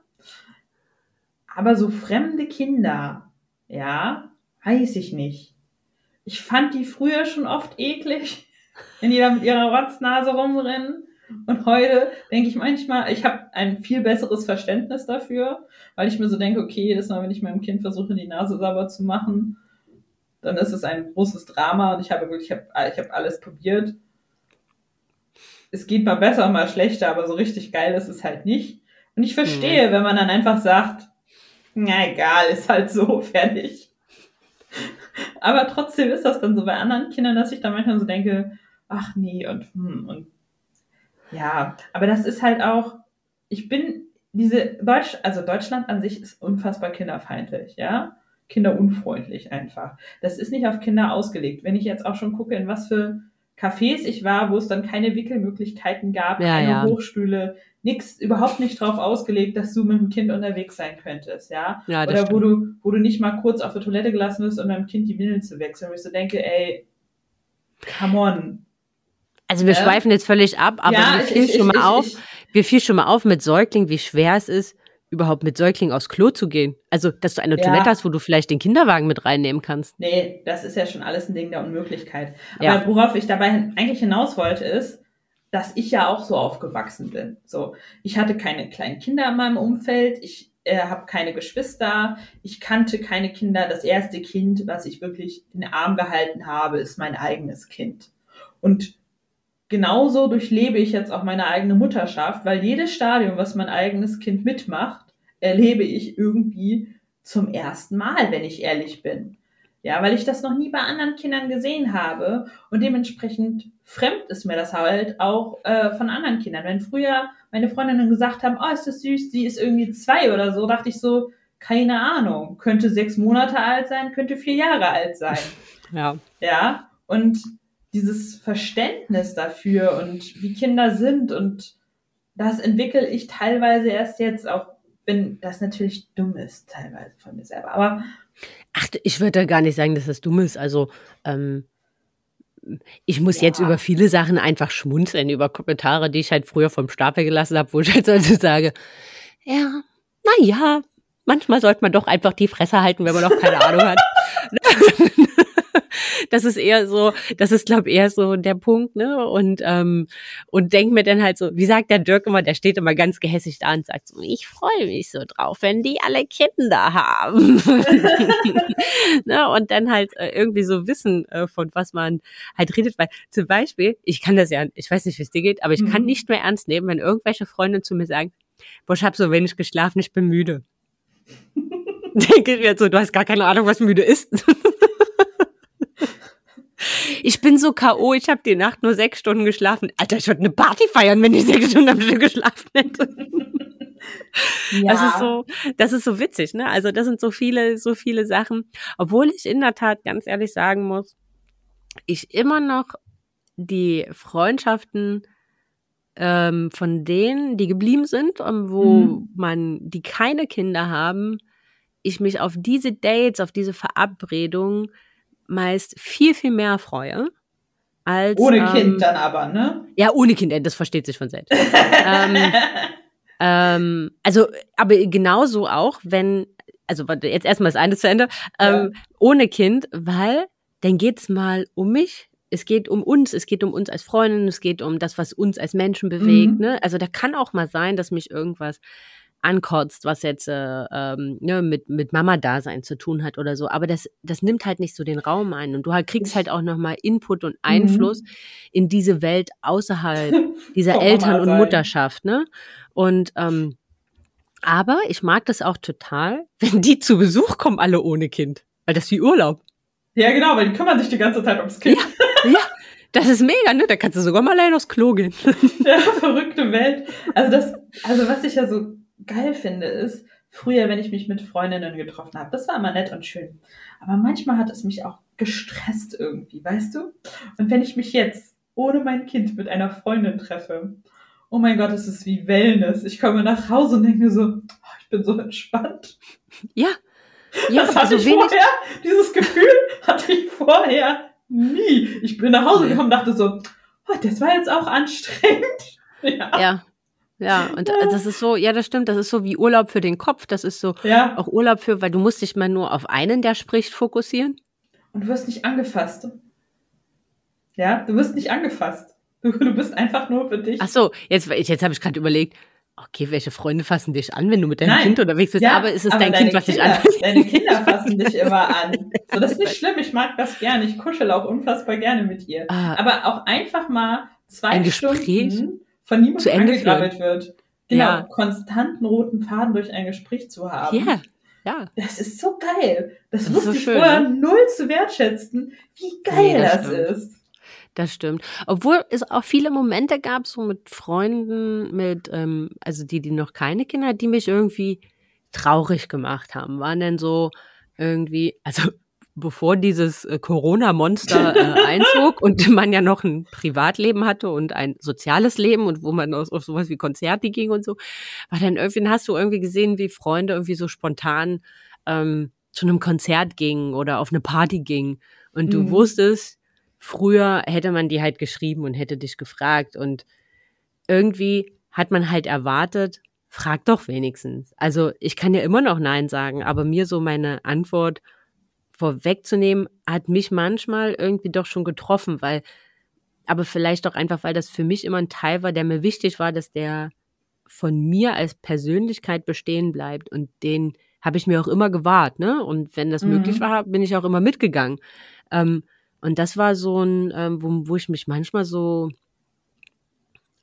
[1.55, 3.29] Aber so fremde Kinder,
[3.67, 4.29] ja,
[4.65, 5.52] weiß ich nicht.
[6.25, 8.47] Ich fand die früher schon oft eklig,
[9.01, 11.07] wenn die da mit ihrer Rotznase rumrennen.
[11.47, 16.29] Und heute denke ich manchmal, ich habe ein viel besseres Verständnis dafür, weil ich mir
[16.29, 19.57] so denke, okay, jedes Mal, wenn ich meinem Kind versuche, die Nase sauber zu machen,
[20.41, 23.39] dann ist es ein großes Drama und ich habe wirklich, ich habe ich hab alles
[23.39, 23.95] probiert.
[25.71, 28.81] Es geht mal besser, mal schlechter, aber so richtig geil ist es halt nicht.
[29.15, 31.07] Und ich verstehe, wenn man dann einfach sagt,
[31.73, 33.92] na egal, ist halt so, fertig.
[35.41, 38.57] Aber trotzdem ist das dann so bei anderen Kindern, dass ich dann manchmal so denke,
[38.87, 40.27] ach nee, und, hm, und
[41.31, 42.95] ja, aber das ist halt auch,
[43.49, 48.17] ich bin, diese Deutsch, also Deutschland an sich ist unfassbar kinderfeindlich, ja,
[48.49, 49.97] kinderunfreundlich einfach.
[50.21, 51.63] Das ist nicht auf Kinder ausgelegt.
[51.63, 53.21] Wenn ich jetzt auch schon gucke, in was für
[53.57, 56.83] Cafés ich war, wo es dann keine Wickelmöglichkeiten gab, Ja, keine ja.
[56.85, 61.83] Hochstühle, nix, überhaupt nicht drauf ausgelegt, dass du mit dem Kind unterwegs sein könntest, ja.
[61.87, 62.43] Ja, das Oder wo stimmt.
[62.43, 65.19] du, wo du nicht mal kurz auf der Toilette gelassen wirst, um deinem Kind die
[65.19, 66.87] Windeln zu wechseln, wo ich so denke, ey,
[67.99, 68.65] come on.
[69.47, 69.83] Also wir Ja.
[69.83, 72.05] schweifen jetzt völlig ab, aber Ja, mir fiel ich- schon mal ich- auf,
[72.53, 74.75] mir fiel schon mal auf mit Säugling, wie schwer es ist,
[75.09, 76.75] überhaupt mit Säugling aufs Klo zu gehen.
[76.89, 77.63] Also, dass du eine Ja.
[77.63, 79.99] Toilette hast, wo du vielleicht den Kinderwagen mit reinnehmen kannst.
[79.99, 82.33] Nee, das ist ja schon alles ein Ding der Unmöglichkeit.
[82.55, 82.87] Aber Ja.
[82.87, 85.02] worauf ich dabei eigentlich hinaus wollte, ist,
[85.53, 87.37] dass ich ja auch so aufgewachsen bin.
[87.45, 92.59] So, ich hatte keine kleinen Kinder in meinem Umfeld, ich äh, habe keine Geschwister, ich
[92.59, 93.67] kannte keine Kinder.
[93.69, 98.09] Das erste Kind, was ich wirklich in den Arm gehalten habe, ist mein eigenes Kind.
[98.61, 98.95] Und
[99.69, 104.43] genauso durchlebe ich jetzt auch meine eigene Mutterschaft, weil jedes Stadium, was mein eigenes Kind
[104.43, 109.37] mitmacht, erlebe ich irgendwie zum ersten Mal, wenn ich ehrlich bin.
[109.83, 114.45] Ja, weil ich das noch nie bei anderen Kindern gesehen habe und dementsprechend fremd ist
[114.45, 116.63] mir das halt auch äh, von anderen Kindern.
[116.63, 120.53] Wenn früher meine Freundinnen gesagt haben, oh, ist das süß, die ist irgendwie zwei oder
[120.53, 125.17] so, dachte ich so, keine Ahnung, könnte sechs Monate alt sein, könnte vier Jahre alt
[125.17, 125.37] sein.
[125.91, 126.17] Ja.
[126.39, 127.37] Ja, und
[127.93, 131.75] dieses Verständnis dafür und wie Kinder sind und
[132.33, 134.69] das entwickle ich teilweise erst jetzt, auch
[135.05, 137.73] wenn das natürlich dumm ist, teilweise von mir selber.
[137.73, 138.03] Aber
[138.73, 140.57] Ach, ich würde gar nicht sagen, dass das dumm ist.
[140.57, 140.89] Also,
[141.23, 141.65] ähm,
[143.05, 143.47] ich muss ja.
[143.47, 147.57] jetzt über viele Sachen einfach schmunzeln, über Kommentare, die ich halt früher vom Stapel gelassen
[147.57, 148.73] habe, wo ich jetzt also sage,
[149.43, 149.81] ja,
[150.23, 150.81] na ja,
[151.25, 153.99] manchmal sollte man doch einfach die Fresse halten, wenn man noch keine Ahnung hat.
[156.29, 159.25] Das ist eher so, das ist glaube eher so der Punkt, ne?
[159.27, 160.07] Und ähm,
[160.47, 163.19] und denk mir dann halt so, wie sagt der Dirk immer, der steht immer ganz
[163.19, 167.61] gehässig da und sagt so, ich freue mich so drauf, wenn die alle Kinder haben.
[169.25, 169.49] ne?
[169.49, 172.21] Und dann halt äh, irgendwie so wissen, äh, von was man
[172.57, 175.41] halt redet, weil zum Beispiel, ich kann das ja, ich weiß nicht, wie es dir
[175.41, 175.91] geht, aber ich mhm.
[175.91, 178.31] kann nicht mehr ernst nehmen, wenn irgendwelche Freunde zu mir sagen,
[178.85, 180.63] boah, ich habe so wenig geschlafen, ich bin müde.
[182.13, 184.29] Denke ich mir so, du hast gar keine Ahnung, was müde ist.
[187.21, 189.91] Ich bin so K.O., ich habe die Nacht nur sechs Stunden geschlafen.
[189.97, 193.09] Alter, ich würde eine Party feiern, wenn ich sechs Stunden am Stück geschlafen hätte.
[194.71, 194.93] Ja.
[194.93, 195.45] Das ist so,
[195.77, 196.67] das ist so witzig, ne?
[196.67, 198.69] Also das sind so viele, so viele Sachen.
[198.97, 201.15] Obwohl ich in der Tat ganz ehrlich sagen muss,
[202.05, 202.87] ich immer noch
[203.55, 205.23] die Freundschaften
[206.15, 209.29] ähm, von denen, die geblieben sind und wo mhm.
[209.35, 211.37] man, die keine Kinder haben,
[212.01, 214.89] ich mich auf diese Dates, auf diese Verabredungen
[215.47, 217.29] meist viel, viel mehr freue.
[218.05, 219.85] Als, ohne ähm, Kind dann aber, ne?
[219.95, 221.51] Ja, ohne Kind, das versteht sich von selbst.
[221.51, 222.53] ähm,
[223.39, 226.47] ähm, also, aber genauso auch, wenn,
[226.87, 228.27] also jetzt erstmal das eine zu Ende,
[228.59, 229.01] ähm, ja.
[229.19, 230.45] ohne Kind, weil
[230.81, 234.47] dann geht's mal um mich, es geht um uns, es geht um uns als Freundin,
[234.47, 236.53] es geht um das, was uns als Menschen bewegt.
[236.53, 236.59] Mhm.
[236.59, 236.83] Ne?
[236.83, 238.79] Also da kann auch mal sein, dass mich irgendwas
[239.43, 243.67] ankotzt, was jetzt äh, ähm, ne, mit, mit Mama-Dasein zu tun hat oder so.
[243.67, 245.75] Aber das, das nimmt halt nicht so den Raum ein.
[245.75, 248.27] Und du halt kriegst halt auch nochmal Input und Einfluss mhm.
[248.71, 250.33] in diese Welt außerhalb
[250.75, 252.25] dieser Eltern- und Mutterschaft.
[252.25, 252.45] Ne?
[252.93, 253.75] Und ähm,
[254.61, 258.63] aber ich mag das auch total, wenn die zu Besuch kommen, alle ohne Kind.
[258.85, 259.61] Weil das ist wie Urlaub.
[260.15, 261.97] Ja, genau, weil die kümmern sich die ganze Zeit ums Kind.
[261.97, 262.59] Ja, ja.
[263.11, 263.85] Das ist mega, ne?
[263.87, 265.33] Da kannst du sogar mal allein aufs Klo gehen.
[265.85, 267.07] Ja, verrückte Welt.
[267.35, 268.93] Also das, also was ich ja so
[269.25, 273.11] geil finde, ist, früher, wenn ich mich mit Freundinnen getroffen habe, das war immer nett
[273.11, 273.59] und schön.
[273.99, 277.13] Aber manchmal hat es mich auch gestresst irgendwie, weißt du?
[277.57, 280.95] Und wenn ich mich jetzt ohne mein Kind mit einer Freundin treffe,
[281.49, 283.03] oh mein Gott, es ist wie Wellness.
[283.03, 286.19] Ich komme nach Hause und denke mir so, oh, ich bin so entspannt.
[286.75, 286.89] Ja.
[287.69, 288.67] ja das hatte also ich vorher,
[289.03, 289.69] dieses Gefühl
[290.03, 292.09] hatte ich vorher nie.
[292.21, 293.59] Ich bin nach Hause gekommen und dachte so,
[294.07, 295.65] oh, das war jetzt auch anstrengend.
[296.25, 296.57] Ja.
[296.57, 296.85] ja.
[297.43, 297.95] Ja, und ja.
[298.09, 300.63] das ist so, ja, das stimmt, das ist so wie Urlaub für den Kopf, das
[300.63, 301.37] ist so ja.
[301.37, 304.59] auch Urlaub für, weil du musst dich mal nur auf einen, der spricht, fokussieren.
[305.11, 306.27] Und du wirst nicht angefasst.
[307.75, 309.15] Ja, du wirst nicht angefasst.
[309.41, 310.81] Du, du bist einfach nur für dich.
[310.81, 312.55] Ach so, jetzt, jetzt habe ich gerade überlegt,
[312.95, 315.03] okay, welche Freunde fassen dich an, wenn du mit deinem Nein.
[315.03, 315.63] Kind unterwegs bist?
[315.63, 317.23] Ja, aber ist es aber dein Kind, was Kinder, dich anfasst?
[317.23, 319.11] Deine Kinder fassen dich immer an.
[319.31, 320.85] So, das ist nicht schlimm, ich mag das gerne.
[320.85, 322.65] Ich kuschel auch unfassbar gerne mit ihr.
[322.69, 325.81] Ah, aber auch einfach mal zwei ein Stunden?
[326.03, 327.55] Von niemandem angegrabbelt wird.
[327.87, 328.21] Genau, ja.
[328.23, 331.05] konstanten roten Faden durch ein Gespräch zu haben.
[331.05, 331.21] Ja.
[331.65, 331.85] Ja.
[331.95, 333.17] Das ist so geil.
[333.31, 334.35] Das, das wusste so ich schön, vorher ne?
[334.35, 337.35] null zu wertschätzen, wie geil nee, das, das ist.
[337.93, 338.43] Das stimmt.
[338.67, 343.53] Obwohl es auch viele Momente gab, so mit Freunden, mit, ähm, also die, die noch
[343.53, 344.99] keine Kinder, die mich irgendwie
[345.51, 346.79] traurig gemacht haben.
[346.79, 347.51] Waren denn so
[347.97, 348.89] irgendwie, also
[349.35, 354.95] bevor dieses äh, Corona-Monster äh, einzog und man ja noch ein Privatleben hatte und ein
[354.99, 357.95] soziales Leben und wo man auf, auf sowas wie Konzerte ging und so,
[358.49, 361.61] war dann irgendwie, hast du irgendwie gesehen, wie Freunde irgendwie so spontan
[362.05, 365.19] ähm, zu einem Konzert gingen oder auf eine Party gingen
[365.53, 365.89] und du mhm.
[365.91, 366.59] wusstest,
[366.99, 370.25] früher hätte man die halt geschrieben und hätte dich gefragt und
[371.07, 374.73] irgendwie hat man halt erwartet, frag doch wenigstens.
[374.77, 378.21] Also ich kann ja immer noch Nein sagen, aber mir so meine Antwort
[379.03, 382.63] vorwegzunehmen, hat mich manchmal irgendwie doch schon getroffen, weil,
[383.45, 386.39] aber vielleicht auch einfach, weil das für mich immer ein Teil war, der mir wichtig
[386.39, 387.09] war, dass der
[387.67, 392.63] von mir als Persönlichkeit bestehen bleibt und den habe ich mir auch immer gewahrt, ne?
[392.63, 393.31] Und wenn das mhm.
[393.31, 394.99] möglich war, bin ich auch immer mitgegangen.
[395.51, 395.83] Ähm,
[396.21, 399.09] und das war so ein, ähm, wo, wo ich mich manchmal so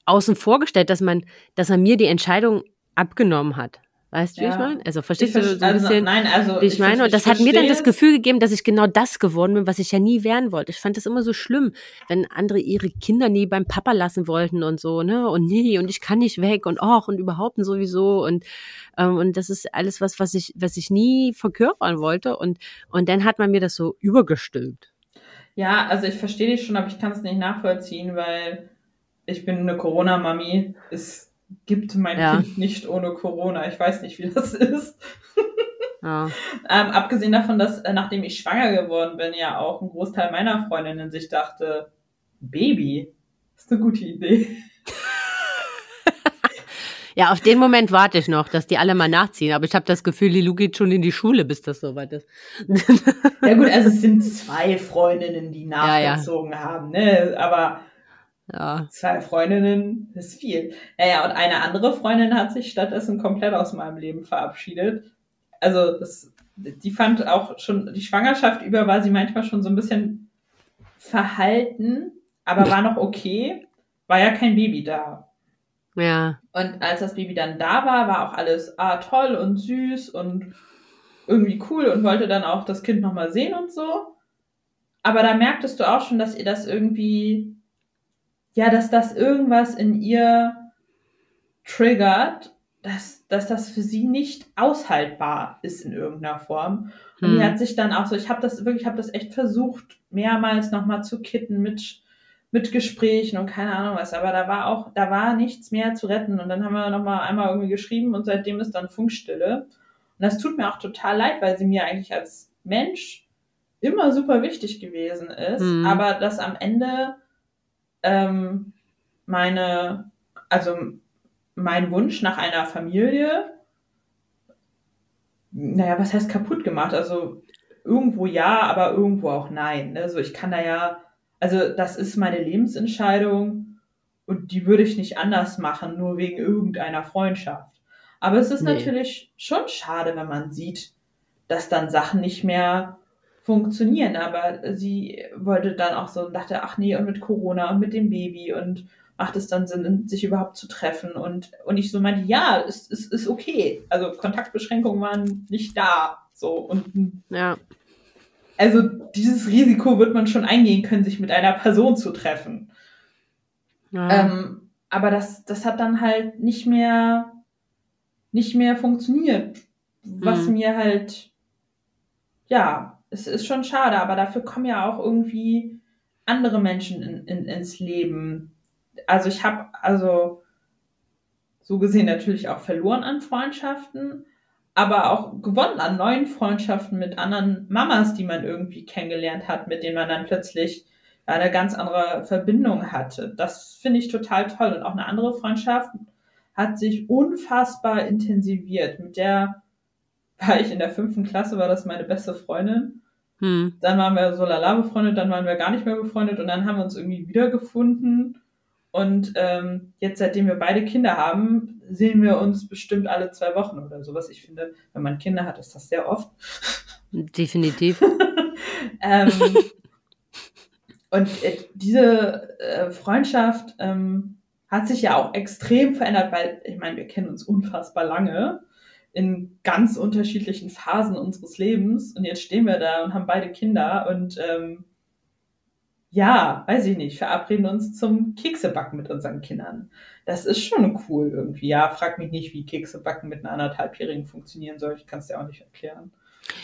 [0.06, 1.26] außen vorgestellt, dass man,
[1.56, 2.62] dass er mir die Entscheidung
[2.94, 3.80] abgenommen hat.
[4.12, 4.48] Weißt du, ja.
[4.48, 4.86] wie ich meine?
[4.86, 7.04] Also verstehst ich du so ein also, bisschen, nein, also, wie ich, ich meine?
[7.04, 9.78] Und das hat mir dann das Gefühl gegeben, dass ich genau das geworden bin, was
[9.78, 10.72] ich ja nie werden wollte.
[10.72, 11.72] Ich fand das immer so schlimm,
[12.08, 15.28] wenn andere ihre Kinder nie beim Papa lassen wollten und so, ne?
[15.28, 18.44] Und nee, und ich kann nicht weg und och und überhaupt und sowieso und
[18.98, 22.58] ähm, und das ist alles was, was ich, was ich nie verkörpern wollte und
[22.90, 24.92] und dann hat man mir das so übergestülpt.
[25.54, 28.70] Ja, also ich verstehe dich schon, aber ich kann es nicht nachvollziehen, weil
[29.26, 30.74] ich bin eine Corona-Mami.
[30.90, 31.29] Es
[31.66, 32.36] gibt mein ja.
[32.36, 33.68] Kind nicht ohne Corona.
[33.68, 34.98] Ich weiß nicht, wie das ist.
[36.02, 36.30] Ja.
[36.70, 40.66] ähm, abgesehen davon, dass äh, nachdem ich schwanger geworden bin, ja auch ein Großteil meiner
[40.66, 41.92] Freundinnen sich dachte,
[42.40, 43.12] Baby,
[43.56, 44.48] ist eine gute Idee.
[47.16, 49.52] Ja, auf den Moment warte ich noch, dass die alle mal nachziehen.
[49.52, 52.26] Aber ich habe das Gefühl, Lilu geht schon in die Schule, bis das soweit ist.
[53.42, 56.58] Ja gut, also es sind zwei Freundinnen, die nachgezogen ja.
[56.60, 57.34] haben, ne?
[57.36, 57.80] Aber
[58.52, 58.86] ja.
[58.90, 60.72] zwei Freundinnen ist viel.
[60.98, 65.10] Naja, und eine andere Freundin hat sich stattdessen komplett aus meinem Leben verabschiedet.
[65.60, 69.76] Also das, die fand auch schon, die Schwangerschaft über war sie manchmal schon so ein
[69.76, 70.30] bisschen
[70.98, 72.12] verhalten,
[72.44, 73.66] aber war noch okay.
[74.06, 75.30] War ja kein Baby da.
[75.94, 76.40] Ja.
[76.52, 80.54] Und als das Baby dann da war, war auch alles ah, toll und süß und
[81.26, 84.16] irgendwie cool und wollte dann auch das Kind nochmal sehen und so.
[85.02, 87.56] Aber da merktest du auch schon, dass ihr das irgendwie,
[88.54, 90.56] ja, dass das irgendwas in ihr
[91.64, 96.92] triggert, dass, dass das für sie nicht aushaltbar ist in irgendeiner Form.
[97.20, 97.36] Und hm.
[97.36, 99.98] die hat sich dann auch so, ich habe das wirklich, ich habe das echt versucht,
[100.10, 102.02] mehrmals nochmal zu kitten mit
[102.52, 104.12] mit Gesprächen und keine Ahnung was.
[104.12, 106.40] Aber da war auch, da war nichts mehr zu retten.
[106.40, 109.66] Und dann haben wir nochmal einmal irgendwie geschrieben und seitdem ist dann Funkstille.
[109.66, 109.70] Und
[110.18, 113.26] das tut mir auch total leid, weil sie mir eigentlich als Mensch
[113.80, 115.62] immer super wichtig gewesen ist.
[115.62, 115.86] Mhm.
[115.86, 117.14] Aber dass am Ende
[118.02, 118.72] ähm,
[119.26, 120.10] meine,
[120.48, 120.76] also
[121.54, 123.52] mein Wunsch nach einer Familie,
[125.52, 126.94] naja, was heißt kaputt gemacht?
[126.94, 127.42] Also
[127.84, 129.96] irgendwo ja, aber irgendwo auch nein.
[129.96, 131.02] Also ich kann da ja
[131.40, 133.80] also das ist meine Lebensentscheidung
[134.26, 137.80] und die würde ich nicht anders machen, nur wegen irgendeiner Freundschaft.
[138.20, 138.74] Aber es ist nee.
[138.74, 140.92] natürlich schon schade, wenn man sieht,
[141.48, 142.98] dass dann Sachen nicht mehr
[143.42, 144.16] funktionieren.
[144.16, 147.92] Aber sie wollte dann auch so und dachte, ach nee, und mit Corona und mit
[147.92, 148.86] dem Baby und
[149.18, 151.12] macht es dann Sinn, sich überhaupt zu treffen?
[151.12, 153.82] Und, und ich so meinte, ja, es ist, ist, ist okay.
[153.88, 156.18] Also Kontaktbeschränkungen waren nicht da.
[156.32, 157.56] So und ja
[158.60, 162.70] also dieses Risiko wird man schon eingehen können, sich mit einer Person zu treffen.
[163.90, 164.10] Ja.
[164.10, 167.32] Ähm, aber das, das hat dann halt nicht mehr,
[168.32, 169.58] nicht mehr funktioniert.
[170.02, 170.52] Was hm.
[170.52, 171.30] mir halt,
[172.48, 175.80] ja, es ist schon schade, aber dafür kommen ja auch irgendwie
[176.26, 178.54] andere Menschen in, in, ins Leben.
[179.06, 180.42] Also ich habe also
[181.60, 184.26] so gesehen natürlich auch verloren an Freundschaften,
[184.74, 189.82] aber auch gewonnen an neuen Freundschaften mit anderen Mamas, die man irgendwie kennengelernt hat, mit
[189.82, 190.86] denen man dann plötzlich
[191.26, 193.34] eine ganz andere Verbindung hatte.
[193.36, 194.72] Das finde ich total toll.
[194.72, 195.90] Und auch eine andere Freundschaft
[196.54, 199.00] hat sich unfassbar intensiviert.
[199.00, 199.62] Mit der
[200.46, 203.02] war ich in der fünften Klasse, war das meine beste Freundin.
[203.38, 203.74] Hm.
[203.80, 206.64] Dann waren wir so lala befreundet, dann waren wir gar nicht mehr befreundet und dann
[206.64, 208.38] haben wir uns irgendwie wiedergefunden.
[208.92, 213.78] Und ähm, jetzt, seitdem wir beide Kinder haben, sehen wir uns bestimmt alle zwei Wochen
[213.78, 214.28] oder sowas.
[214.30, 216.30] Ich finde, wenn man Kinder hat, ist das sehr oft.
[217.12, 218.02] Definitiv.
[219.02, 219.30] ähm,
[221.10, 226.96] und äh, diese äh, Freundschaft ähm, hat sich ja auch extrem verändert, weil ich meine,
[226.96, 228.60] wir kennen uns unfassbar lange
[229.12, 234.06] in ganz unterschiedlichen Phasen unseres Lebens und jetzt stehen wir da und haben beide Kinder
[234.08, 234.84] und ähm,
[236.12, 239.90] ja, weiß ich nicht, verabreden uns zum Keksebacken mit unseren Kindern.
[240.26, 241.68] Das ist schon cool irgendwie.
[241.68, 244.94] Ja, frag mich nicht, wie Keksebacken mit einer anderthalbjährigen funktionieren soll.
[244.96, 246.10] Ich kann es dir auch nicht erklären.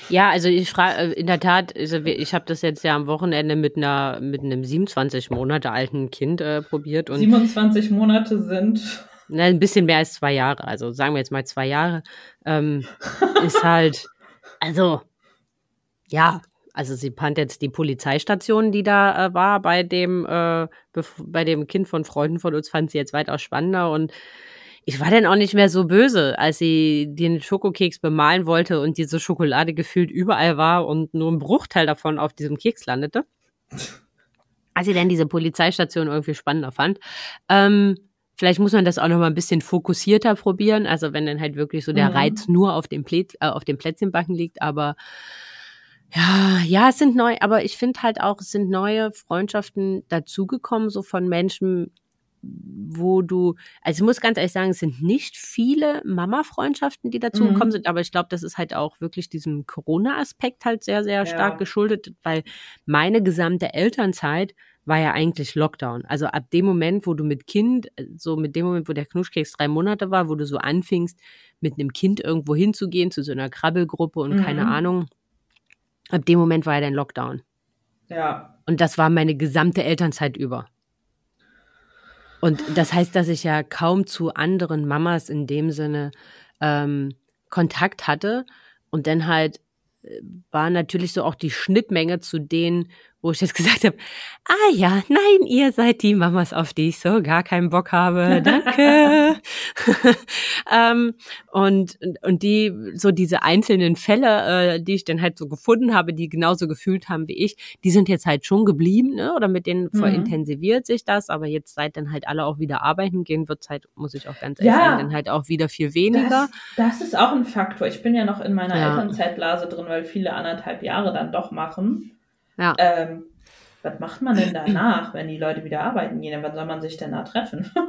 [0.08, 3.06] Ja, also ich frage äh, in der Tat, also ich habe das jetzt ja am
[3.06, 9.06] Wochenende mit einer mit einem 27 Monate alten Kind äh, probiert und 27 Monate sind
[9.28, 12.02] ein bisschen mehr als zwei Jahre, also sagen wir jetzt mal zwei Jahre,
[12.44, 12.84] ähm,
[13.44, 14.06] ist halt,
[14.60, 15.02] also
[16.08, 16.40] ja,
[16.72, 20.68] also sie fand jetzt die Polizeistation, die da äh, war bei dem, äh,
[21.18, 24.12] bei dem Kind von Freunden von uns, fand sie jetzt weitaus spannender und
[24.88, 28.98] ich war dann auch nicht mehr so böse, als sie den Schokokeks bemalen wollte und
[28.98, 33.24] diese Schokolade gefühlt überall war und nur ein Bruchteil davon auf diesem Keks landete.
[34.74, 37.00] Als sie dann diese Polizeistation irgendwie spannender fand.
[37.48, 37.96] Ähm,
[38.36, 40.86] vielleicht muss man das auch noch mal ein bisschen fokussierter probieren.
[40.86, 42.16] Also wenn dann halt wirklich so der mhm.
[42.16, 44.96] Reiz nur auf dem, Plä äh, auf dem Plätzchenbacken liegt, aber
[46.14, 50.88] ja, ja, es sind neu, aber ich finde halt auch, es sind neue Freundschaften dazugekommen,
[50.88, 51.92] so von Menschen,
[52.42, 57.44] wo du, also ich muss ganz ehrlich sagen, es sind nicht viele Mama-Freundschaften, die dazu
[57.44, 57.70] Mhm.
[57.72, 61.26] sind, aber ich glaube, das ist halt auch wirklich diesem Corona-Aspekt halt sehr, sehr Ja.
[61.26, 62.44] stark geschuldet, weil
[62.84, 64.54] meine gesamte Elternzeit
[64.86, 66.04] war ja eigentlich Lockdown.
[66.06, 69.06] Also ab dem Moment, wo du mit Kind, äh, so mit dem Moment, wo der
[69.06, 71.18] Knuschkeks drei Monate war, wo du so anfingst,
[71.60, 74.68] mit einem Kind irgendwo hinzugehen, zu so einer Krabbelgruppe und keine Mhm.
[74.68, 75.06] Ahnung,
[76.10, 77.42] ab dem Moment war ja dann Lockdown.
[78.08, 78.58] Ja.
[78.66, 80.66] Und das war meine gesamte Elternzeit über.
[82.40, 86.12] Und das heißt, dass ich ja kaum zu anderen Mamas in dem Sinne
[86.60, 87.14] ähm,
[87.50, 88.44] Kontakt hatte.
[88.90, 89.60] Und dann halt
[90.02, 90.20] äh,
[90.50, 92.88] war natürlich so auch die Schnittmenge zu denen,
[93.26, 93.96] wo ich jetzt gesagt habe,
[94.48, 98.40] ah ja, nein, ihr seid die Mamas, auf die ich so gar keinen Bock habe.
[98.40, 99.36] Danke.
[100.72, 101.14] ähm,
[101.50, 106.14] und, und die, so diese einzelnen Fälle, äh, die ich dann halt so gefunden habe,
[106.14, 109.34] die genauso gefühlt haben wie ich, die sind jetzt halt schon geblieben, ne?
[109.34, 110.04] Oder mit denen Mhm.
[110.04, 113.86] intensiviert sich das, aber jetzt seit dann halt alle auch wieder arbeiten gehen, wird halt,
[113.96, 114.80] muss ich auch ganz ehrlich Ja.
[114.90, 116.28] sagen, dann halt auch wieder viel weniger.
[116.28, 117.86] Das, das ist auch ein Faktor.
[117.88, 118.90] Ich bin ja noch in meiner Ja.
[118.90, 122.12] Elternzeitblase drin, weil viele anderthalb Jahre dann doch machen.
[122.58, 122.74] Ja.
[122.78, 123.24] Ähm,
[123.82, 126.42] was macht man denn danach, wenn die Leute wieder arbeiten gehen?
[126.42, 127.70] Wann soll man sich denn da treffen?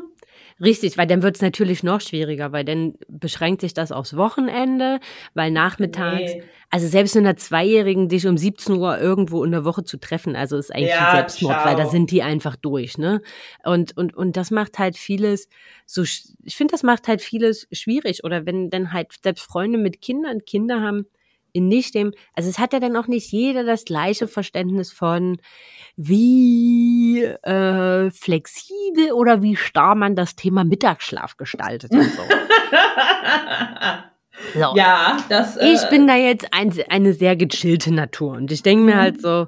[0.62, 4.99] Richtig, weil dann wird es natürlich noch schwieriger, weil dann beschränkt sich das aufs Wochenende,
[5.36, 6.43] weil nachmittags, Nee.
[6.69, 10.36] also selbst mit einer Zweijährigen dich um 17 Uhr irgendwo in der Woche zu treffen,
[10.36, 11.91] also ist eigentlich Ja, ein Selbstmord, weil da ciao.
[11.91, 13.21] sind die einfach durch, ne?
[13.63, 15.47] Und, und, und das macht halt vieles
[15.86, 18.23] so, ich finde, das macht halt vieles schwierig.
[18.23, 21.06] Oder wenn dann halt selbst Freunde mit Kindern Kinder haben,
[21.58, 25.38] in nicht dem, also es hat ja dann auch nicht jeder das gleiche Verständnis von,
[25.96, 32.22] wie äh, flexibel oder wie starr man das Thema Mittagsschlaf gestaltet und so.
[34.54, 34.74] so.
[34.76, 35.58] ja, das.
[35.58, 39.00] Äh, Ich bin da jetzt ein, eine sehr gechillte Natur und ich denke mir Mhm.
[39.00, 39.48] halt so,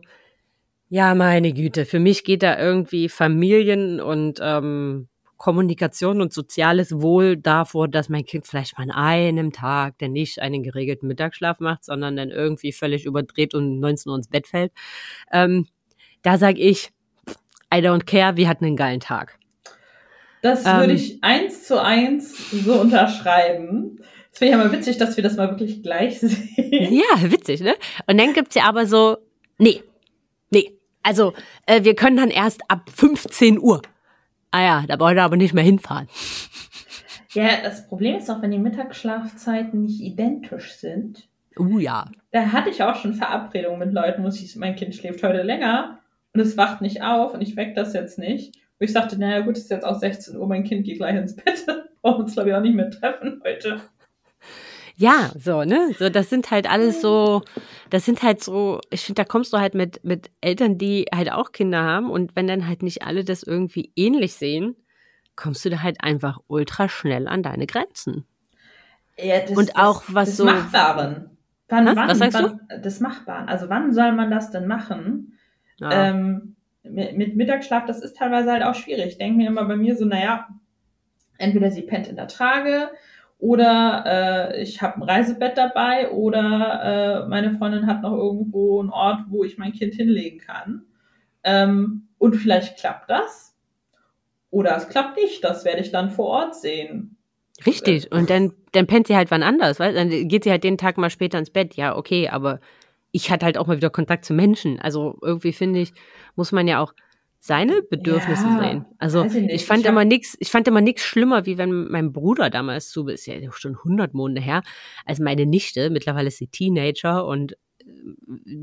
[0.90, 5.08] ja, meine Güte, für mich geht da irgendwie Familien und ähm,
[5.40, 10.40] Kommunikation und soziales Wohl davor, dass mein Kind vielleicht mal an einem Tag, der nicht
[10.42, 14.48] einen geregelten Mittagsschlaf macht, sondern dann irgendwie völlig überdreht und um 19 Uhr ins Bett
[14.48, 14.74] fällt.
[15.32, 15.66] Ähm,
[16.24, 16.92] da sag ich,
[17.74, 19.40] I don't care, wir hatten einen geilen Tag.
[20.42, 24.02] Das Ähm, würde ich eins zu eins so unterschreiben.
[24.34, 26.94] Es wäre ja mal witzig, dass wir das mal wirklich gleich sehen.
[26.94, 27.76] Ja, witzig, ne?
[28.08, 29.18] Und dann gibt's ja aber so,
[29.58, 29.84] nee,
[30.50, 30.78] nee.
[31.02, 31.34] Also,
[31.66, 33.82] äh, wir können dann erst ab 15 Uhr.
[34.52, 36.08] Ah ja, da wollt ihr aber nicht mehr hinfahren.
[37.32, 41.30] Ja, das Problem ist auch, wenn die Mittagsschlafzeiten nicht identisch sind.
[41.58, 42.10] Uh ja.
[42.32, 46.00] Da hatte ich auch schon Verabredungen mit Leuten, wo hieß, mein Kind schläft heute länger
[46.34, 48.56] und es wacht nicht auf und ich weck das jetzt nicht.
[48.80, 51.16] Wo ich sagte, naja gut, es ist jetzt auch 16 Uhr, mein Kind geht gleich
[51.16, 51.66] ins Bett.
[52.02, 53.82] Brauchen uns, glaube ich, auch nicht mehr treffen heute.
[55.00, 55.92] Ja, so, ne?
[55.98, 57.42] So, das sind halt alles so,
[57.90, 61.32] das sind halt so, ich finde, da kommst du halt mit, mit Eltern, die halt
[61.32, 64.76] auch Kinder haben und wenn dann halt nicht alle das irgendwie ähnlich sehen,
[65.38, 68.26] kommst du da halt einfach ultra schnell an deine Grenzen.
[69.18, 71.30] Ja, das, Und auch das, was das so- Machbaren.
[71.70, 73.48] Wann, wann, Was sagst wann, Das Machbaren.
[73.48, 75.38] Also wann soll man das denn machen?
[75.78, 76.10] Ja.
[76.10, 79.06] Ähm, mit, mit Mittagsschlaf, das ist teilweise halt auch schwierig.
[79.06, 80.50] Ich denke mir immer bei mir so, naja,
[81.38, 82.90] entweder sie pennt in der Trage
[83.40, 88.90] oder äh, ich habe ein Reisebett dabei oder äh, meine Freundin hat noch irgendwo einen
[88.90, 90.84] Ort, wo ich mein Kind hinlegen kann.
[91.46, 93.58] Ähm, und vielleicht klappt das.
[94.52, 95.42] Oder es klappt nicht.
[95.44, 97.16] Das werde ich dann vor Ort sehen.
[97.66, 98.12] Richtig.
[98.12, 100.98] Und dann, dann pennt sie halt wann anders, weil dann geht sie halt den Tag
[100.98, 101.76] mal später ins Bett.
[101.76, 102.60] Ja, okay, aber
[103.12, 104.80] ich hatte halt auch mal wieder Kontakt zu Menschen.
[104.80, 105.94] Also irgendwie finde ich,
[106.36, 106.94] muss man ja auch
[107.40, 108.86] seine Bedürfnisse Ja, sehen.
[108.98, 112.12] Also ich ich, fand Ich immer nix, ich fand immer nix schlimmer, wie wenn mein
[112.12, 114.62] Bruder damals zu, ist ja schon 100 Monate her,
[115.06, 117.86] als meine Nichte, mittlerweile ist sie Teenager und äh,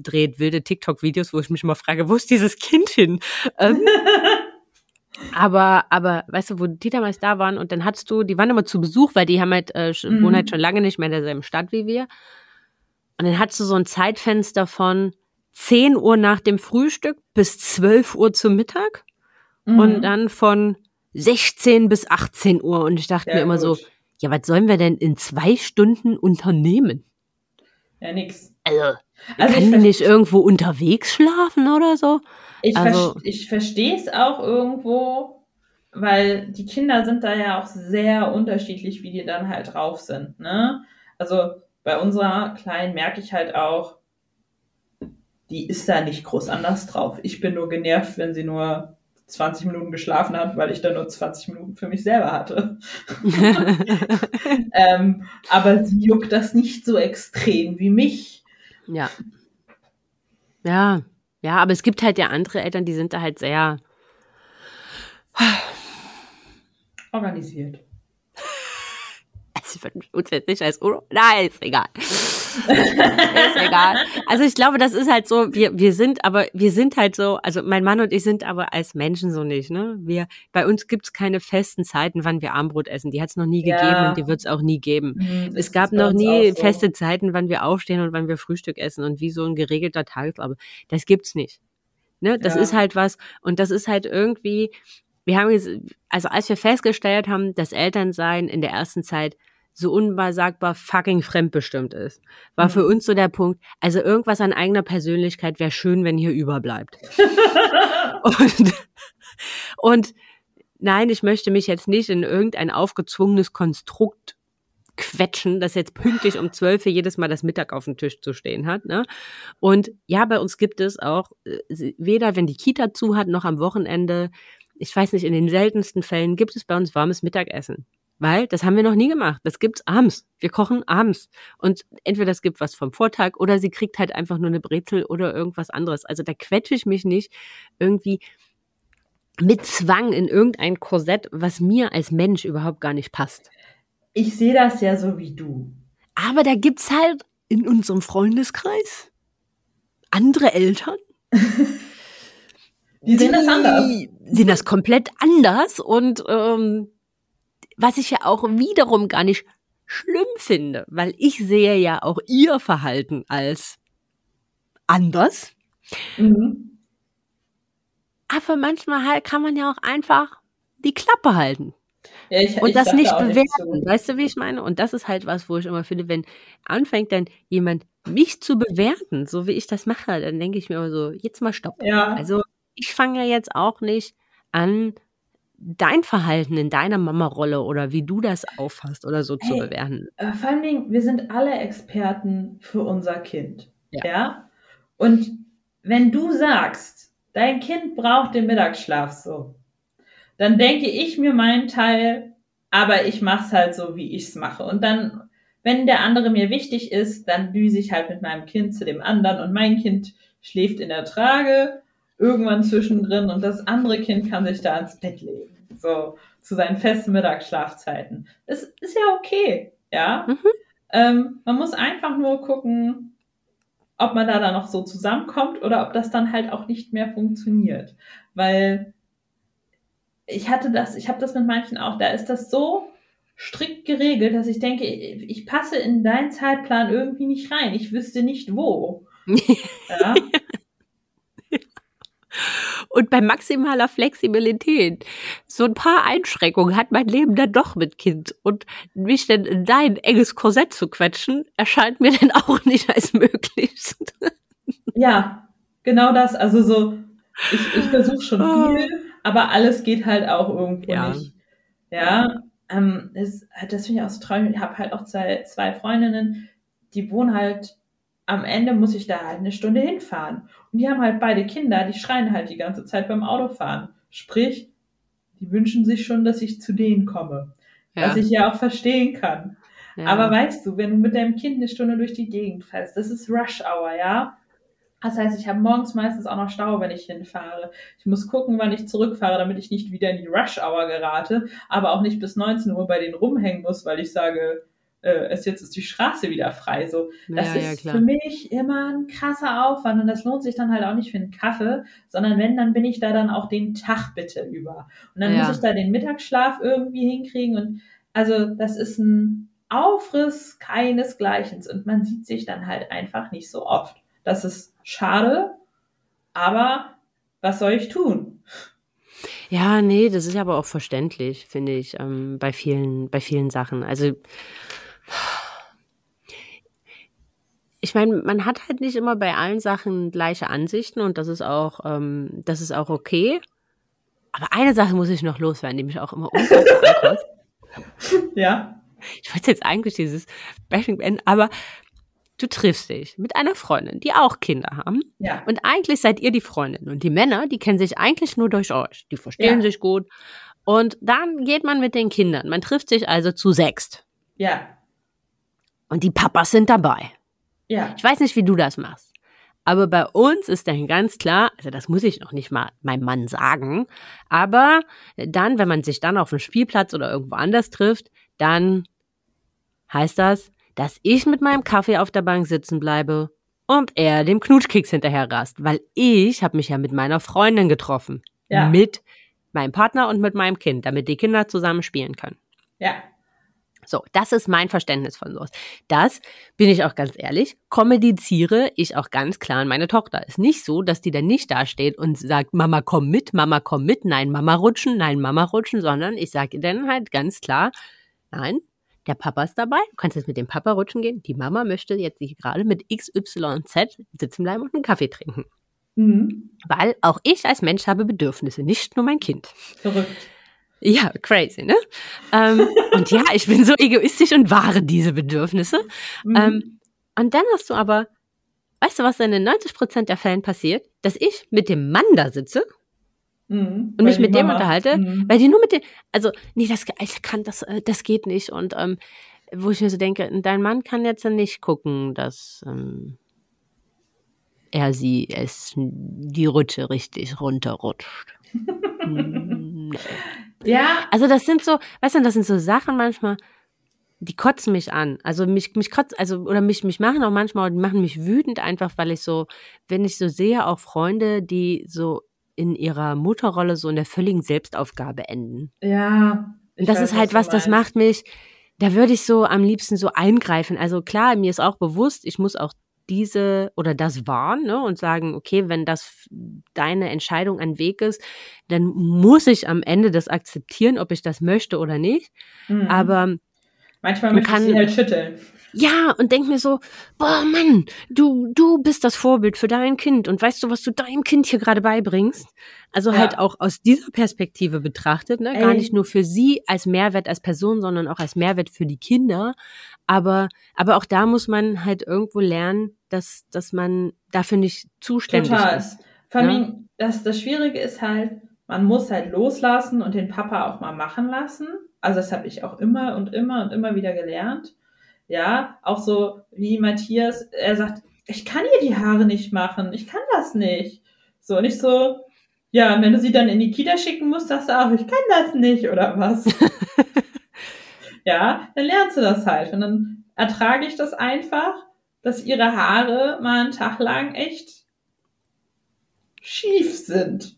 [0.02, 3.20] dreht wilde TikTok-Videos, wo ich mich immer frage, wo ist dieses Kind hin?
[3.58, 3.80] Ähm,
[5.34, 8.50] aber, aber, weißt du, wo die damals da waren und dann hattest du, die waren
[8.50, 10.22] immer zu Besuch, weil die haben halt, äh, Mhm.
[10.22, 12.06] wohnen halt schon lange nicht mehr in derselben Stadt wie wir.
[13.18, 15.12] Und dann hattest du so ein Zeitfenster von
[15.58, 19.04] 10 Uhr nach dem Frühstück bis 12 Uhr zum Mittag
[19.64, 19.78] Mhm.
[19.80, 20.76] und dann von
[21.14, 22.84] 16 bis 18 Uhr.
[22.84, 23.90] Und ich dachte Ja, mir immer so, gut.
[24.20, 27.04] ja, was sollen wir denn in zwei Stunden unternehmen?
[28.00, 28.52] Ja, nix.
[28.64, 28.98] Also,
[29.38, 32.20] Also kann ich nicht irgendwo unterwegs schlafen oder so?
[32.62, 35.46] Ich, Also- ver ich verstehe es auch irgendwo,
[35.92, 40.38] weil die Kinder sind da ja auch sehr unterschiedlich, wie die dann halt drauf sind.
[40.38, 40.84] Ne?
[41.16, 41.52] Also
[41.82, 43.96] bei unserer Kleinen merke ich halt auch,
[45.50, 47.18] die ist da nicht groß anders drauf.
[47.22, 51.08] Ich bin nur genervt, wenn sie nur 20 Minuten geschlafen hat, weil ich dann nur
[51.08, 52.78] 20 Minuten für mich selber hatte.
[54.72, 58.44] ähm, aber sie juckt das nicht so extrem wie mich.
[58.86, 59.10] Ja.
[60.64, 61.02] Ja,
[61.42, 63.78] ja, aber es gibt halt ja andere Eltern, die sind da halt sehr,
[67.12, 67.80] organisiert.
[69.74, 71.06] Ich würde uns jetzt nicht als Uno.
[71.10, 71.88] Nein, ist egal.
[72.68, 73.96] ist egal.
[74.26, 77.36] Also ich glaube, das ist halt so, wir, wir sind aber, wir sind halt so,
[77.42, 79.96] also mein Mann und ich sind aber als Menschen so nicht, ne?
[80.00, 83.10] Wir, bei uns gibt's keine festen Zeiten, wann wir Armbrot essen.
[83.10, 83.76] Die hat's noch nie ja.
[83.76, 85.14] gegeben und die wird's auch nie geben.
[85.16, 86.60] Mhm, es gab noch nie so.
[86.60, 90.04] feste Zeiten, wann wir aufstehen und wann wir Frühstück essen und wie so ein geregelter
[90.04, 90.58] Tagesablauf.
[90.88, 91.60] Das gibt's nicht.
[92.20, 92.38] Ne?
[92.38, 92.62] Das ja.
[92.62, 94.70] ist halt was, und das ist halt irgendwie,
[95.24, 95.68] wir haben jetzt,
[96.08, 99.36] also als wir festgestellt haben, dass Elternsein in der ersten Zeit
[99.78, 102.22] so unbesagbar fucking fremdbestimmt ist,
[102.54, 102.70] war mhm.
[102.70, 106.96] für uns so der Punkt, also irgendwas an eigener Persönlichkeit wäre schön, wenn hier überbleibt.
[108.22, 108.74] und,
[109.76, 110.14] und
[110.78, 114.36] nein, ich möchte mich jetzt nicht in irgendein aufgezwungenes Konstrukt
[114.96, 118.66] quetschen, das jetzt pünktlich um zwölf jedes Mal das Mittag auf dem Tisch zu stehen
[118.66, 118.86] hat.
[118.86, 119.04] Ne?
[119.60, 123.44] Und ja, bei uns gibt es auch, äh, weder wenn die Kita zu hat, noch
[123.44, 124.30] am Wochenende,
[124.74, 127.84] ich weiß nicht, in den seltensten Fällen gibt es bei uns warmes Mittagessen.
[128.18, 129.40] Weil das haben wir noch nie gemacht.
[129.44, 130.26] Das gibt's abends.
[130.38, 131.28] Wir kochen abends.
[131.58, 135.04] Und entweder es gibt was vom Vortag oder sie kriegt halt einfach nur eine Brezel
[135.04, 136.04] oder irgendwas anderes.
[136.04, 137.30] Also da quetsche ich mich nicht
[137.78, 138.20] irgendwie
[139.40, 143.50] mit Zwang in irgendein Korsett, was mir als Mensch überhaupt gar nicht passt.
[144.14, 145.72] Ich sehe das ja so wie du.
[146.14, 149.12] Aber da gibt's halt in unserem Freundeskreis
[150.10, 150.96] andere Eltern.
[153.02, 153.86] die sehen das anders.
[153.88, 156.88] Die sehen das komplett anders und ähm,
[157.76, 159.44] was ich ja auch wiederum gar nicht
[159.86, 163.78] schlimm finde, weil ich sehe ja auch ihr Verhalten als
[164.86, 165.52] anders.
[166.16, 166.78] Mhm.
[168.28, 170.40] Aber manchmal halt kann man ja auch einfach
[170.78, 171.74] die Klappe halten.
[172.30, 173.38] Ja, ich, und ich das nicht bewerten.
[173.38, 173.86] Nicht so.
[173.86, 174.62] Weißt du, wie ich meine?
[174.62, 176.24] Und das ist halt was, wo ich immer finde, wenn
[176.64, 180.76] anfängt dann jemand mich zu bewerten, so wie ich das mache, dann denke ich mir
[180.76, 181.82] immer so, jetzt mal stopp.
[181.82, 182.14] Ja.
[182.14, 182.42] Also
[182.74, 184.14] ich fange ja jetzt auch nicht
[184.52, 184.94] an,
[185.58, 190.08] dein Verhalten in deiner Mama-Rolle oder wie du das auffasst oder so hey, zu bewerten.
[190.16, 193.70] Äh, vor allen Dingen, wir sind alle Experten für unser Kind.
[193.90, 194.04] Ja.
[194.04, 194.50] ja?
[194.96, 195.30] Und
[195.82, 199.54] wenn du sagst, dein Kind braucht den Mittagsschlaf so,
[200.36, 202.34] dann denke ich mir meinen Teil,
[202.70, 204.64] aber ich mache es halt so, wie ich es mache.
[204.64, 205.22] Und dann,
[205.62, 209.00] wenn der andere mir wichtig ist, dann düse ich halt mit meinem Kind zu dem
[209.00, 211.82] anderen und mein Kind schläft in der Trage
[212.18, 215.56] irgendwann zwischendrin und das andere Kind kann sich da ins Bett legen.
[215.76, 218.28] So, zu seinen festen Mittagsschlafzeiten.
[218.46, 220.26] Das ist ja okay, ja.
[220.28, 220.38] Mhm.
[220.92, 223.16] Ähm, man muss einfach nur gucken,
[223.98, 227.12] ob man da dann noch so zusammenkommt oder ob das dann halt auch nicht mehr
[227.12, 227.94] funktioniert.
[228.34, 228.92] Weil
[230.26, 232.88] ich hatte das, ich habe das mit manchen auch, da ist das so
[233.36, 237.74] strikt geregelt, dass ich denke, ich passe in deinen Zeitplan irgendwie nicht rein.
[237.74, 239.06] Ich wüsste nicht wo.
[239.26, 240.14] ja.
[242.88, 245.04] Und bei maximaler Flexibilität,
[245.46, 248.34] so ein paar Einschränkungen hat mein Leben dann doch mit Kind.
[248.42, 253.12] Und mich dann in dein enges Korsett zu quetschen, erscheint mir dann auch nicht als
[253.12, 253.94] möglich.
[254.94, 255.48] Ja,
[255.82, 256.34] genau das.
[256.34, 256.98] Also so,
[257.52, 258.74] ich, ich versuche schon ah.
[258.74, 258.88] viel,
[259.22, 261.10] aber alles geht halt auch irgendwo ja.
[261.10, 261.32] nicht.
[261.90, 264.50] Ja, ähm, das, das finde ich auch so traurig.
[264.50, 266.48] Ich habe halt auch zwei, zwei Freundinnen,
[266.94, 267.76] die wohnen halt
[268.26, 270.48] am Ende muss ich da halt eine Stunde hinfahren.
[270.72, 273.88] Und die haben halt beide Kinder, die schreien halt die ganze Zeit beim Autofahren.
[274.10, 274.68] Sprich,
[275.40, 277.52] die wünschen sich schon, dass ich zu denen komme.
[277.94, 278.08] Ja.
[278.08, 279.56] Was ich ja auch verstehen kann.
[279.96, 280.06] Ja.
[280.06, 283.10] Aber weißt du, wenn du mit deinem Kind eine Stunde durch die Gegend fährst, das
[283.10, 284.36] ist Rush Hour, ja?
[285.00, 287.70] Das heißt, ich habe morgens meistens auch noch Stau, wenn ich hinfahre.
[287.98, 291.46] Ich muss gucken, wann ich zurückfahre, damit ich nicht wieder in die Rush Hour gerate,
[291.68, 294.64] aber auch nicht bis 19 Uhr bei denen rumhängen muss, weil ich sage,
[295.06, 296.86] äh, ist jetzt ist die Straße wieder frei.
[296.86, 300.56] So, das ja, ist ja, für mich immer ein krasser Aufwand und das lohnt sich
[300.56, 303.48] dann halt auch nicht für einen Kaffee, sondern wenn, dann bin ich da dann auch
[303.48, 304.88] den Tag bitte über.
[305.14, 305.46] Und dann ja.
[305.46, 307.80] muss ich da den Mittagsschlaf irgendwie hinkriegen und
[308.12, 313.66] also das ist ein Aufriss keinesgleichens und man sieht sich dann halt einfach nicht so
[313.66, 313.96] oft.
[314.24, 315.52] Das ist schade,
[316.32, 316.94] aber
[317.40, 318.42] was soll ich tun?
[319.48, 323.82] Ja, nee, das ist aber auch verständlich, finde ich, ähm, bei vielen, bei vielen Sachen.
[323.82, 324.12] Also
[327.80, 331.42] ich meine, man hat halt nicht immer bei allen Sachen gleiche Ansichten und das ist
[331.42, 333.40] auch, ähm, das ist auch okay.
[334.32, 337.18] Aber eine Sache muss ich noch loswerden, die mich auch immer unglaublich
[338.34, 338.82] Ja.
[339.22, 340.26] Ich wollte jetzt eigentlich dieses
[340.68, 341.48] Bashing beenden, aber
[342.38, 345.00] du triffst dich mit einer Freundin, die auch Kinder haben.
[345.18, 345.42] Ja.
[345.46, 346.90] Und eigentlich seid ihr die Freundin.
[346.90, 349.06] Und die Männer, die kennen sich eigentlich nur durch euch.
[349.10, 349.62] Die verstehen ja.
[349.62, 350.06] sich gut.
[350.64, 352.48] Und dann geht man mit den Kindern.
[352.48, 354.04] Man trifft sich also zu sechst.
[354.36, 354.68] Ja.
[355.88, 357.12] Und die Papas sind dabei.
[357.68, 357.94] Ja.
[357.96, 359.12] Ich weiß nicht, wie du das machst.
[359.64, 363.04] Aber bei uns ist dann ganz klar, also das muss ich noch nicht mal meinem
[363.04, 363.86] Mann sagen,
[364.28, 364.80] aber
[365.16, 368.84] dann, wenn man sich dann auf dem Spielplatz oder irgendwo anders trifft, dann
[369.92, 373.30] heißt das, dass ich mit meinem Kaffee auf der Bank sitzen bleibe
[373.66, 378.22] und er dem Knutschkeks hinterher rast, weil ich habe mich ja mit meiner Freundin getroffen,
[378.48, 378.68] ja.
[378.68, 379.02] mit
[379.52, 382.36] meinem Partner und mit meinem Kind, damit die Kinder zusammen spielen können.
[382.78, 382.94] Ja.
[383.86, 385.50] So, das ist mein Verständnis von sowas.
[385.88, 386.20] Das,
[386.56, 390.26] bin ich auch ganz ehrlich, kommuniziere ich auch ganz klar an meine Tochter.
[390.26, 393.84] Ist nicht so, dass die dann nicht dasteht und sagt, Mama, komm mit, Mama, komm
[393.84, 397.72] mit, nein, Mama rutschen, nein, Mama rutschen, sondern ich sage ihr dann halt ganz klar,
[398.30, 398.60] nein,
[399.06, 401.22] der Papa ist dabei, du kannst jetzt mit dem Papa rutschen gehen.
[401.22, 405.44] Die Mama möchte jetzt nicht gerade mit XYZ sitzen bleiben und einen Kaffee trinken.
[405.94, 406.50] Mhm.
[406.68, 409.46] Weil auch ich als Mensch habe Bedürfnisse, nicht nur mein Kind.
[409.46, 410.10] Verrückt.
[410.80, 411.74] Ja, crazy, ne?
[412.32, 415.80] ähm, und ja, ich bin so egoistisch und wahre diese Bedürfnisse.
[416.24, 416.36] Mhm.
[416.36, 416.80] Ähm,
[417.18, 418.08] und dann hast du aber,
[418.80, 420.86] weißt du, was in den 90 Prozent der Fällen passiert?
[421.02, 422.64] Dass ich mit dem Mann da sitze
[423.48, 425.24] mhm, und mich mit dem unterhalte, mhm.
[425.28, 425.80] weil die nur mit dem,
[426.12, 428.50] also, nee, das, ich kann das, äh, das geht nicht.
[428.50, 428.98] Und ähm,
[429.52, 433.16] wo ich mir so denke, dein Mann kann jetzt nicht gucken, dass ähm,
[434.70, 438.34] er sie es die Rutsche richtig runterrutscht.
[439.06, 439.92] Hm,
[440.66, 441.06] ja.
[441.10, 443.36] Also das sind so, weißt du, das sind so Sachen manchmal,
[444.20, 445.18] die kotzen mich an.
[445.22, 448.58] Also mich, mich kotzt, also, oder mich, mich machen auch manchmal, die machen mich wütend
[448.58, 449.46] einfach, weil ich so,
[449.88, 452.22] wenn ich so sehe, auch Freunde, die so
[452.54, 455.72] in ihrer Mutterrolle so in der völligen Selbstaufgabe enden.
[455.82, 456.54] Ja.
[456.78, 458.24] Und das weiß, ist halt was, was das macht mich,
[458.78, 460.76] da würde ich so am liebsten so eingreifen.
[460.76, 462.72] Also klar, mir ist auch bewusst, ich muss auch
[463.08, 466.28] diese oder das wahren ne, und sagen, okay, wenn das
[466.74, 468.22] deine Entscheidung ein Weg ist,
[468.68, 472.32] dann muss ich am Ende das akzeptieren, ob ich das möchte oder nicht.
[472.68, 472.88] Mhm.
[472.88, 473.36] Aber
[474.02, 475.38] manchmal möchte ich sie halt schütteln.
[475.78, 476.80] Ja, und denk mir so,
[477.18, 480.90] boah, Mann, du, du bist das Vorbild für dein Kind und weißt du, was du
[480.90, 482.48] deinem Kind hier gerade beibringst?
[482.92, 483.18] Also ja.
[483.18, 485.52] halt auch aus dieser Perspektive betrachtet, ne?
[485.52, 488.96] Gar nicht nur für sie als Mehrwert als Person, sondern auch als Mehrwert für die
[488.96, 489.54] Kinder.
[490.06, 495.52] Aber, aber auch da muss man halt irgendwo lernen, dass, dass man dafür nicht zuständig
[495.52, 495.76] Total.
[495.76, 495.98] ist.
[496.30, 497.06] Vor allem, ja?
[497.06, 501.28] das, das Schwierige ist halt, man muss halt loslassen und den Papa auch mal machen
[501.28, 501.68] lassen.
[502.00, 504.74] Also das habe ich auch immer und immer und immer wieder gelernt.
[505.28, 510.06] Ja, auch so wie Matthias, er sagt, ich kann ihr die Haare nicht machen, ich
[510.06, 511.02] kann das nicht.
[511.40, 512.20] So, nicht so,
[512.70, 515.18] ja, wenn du sie dann in die Kita schicken musst, sagst du auch, ich kann
[515.30, 516.44] das nicht oder was.
[518.24, 519.72] ja, dann lernst du das halt.
[519.72, 521.74] Und dann ertrage ich das einfach,
[522.22, 524.84] dass ihre Haare mal einen Tag lang echt
[526.42, 527.56] schief sind.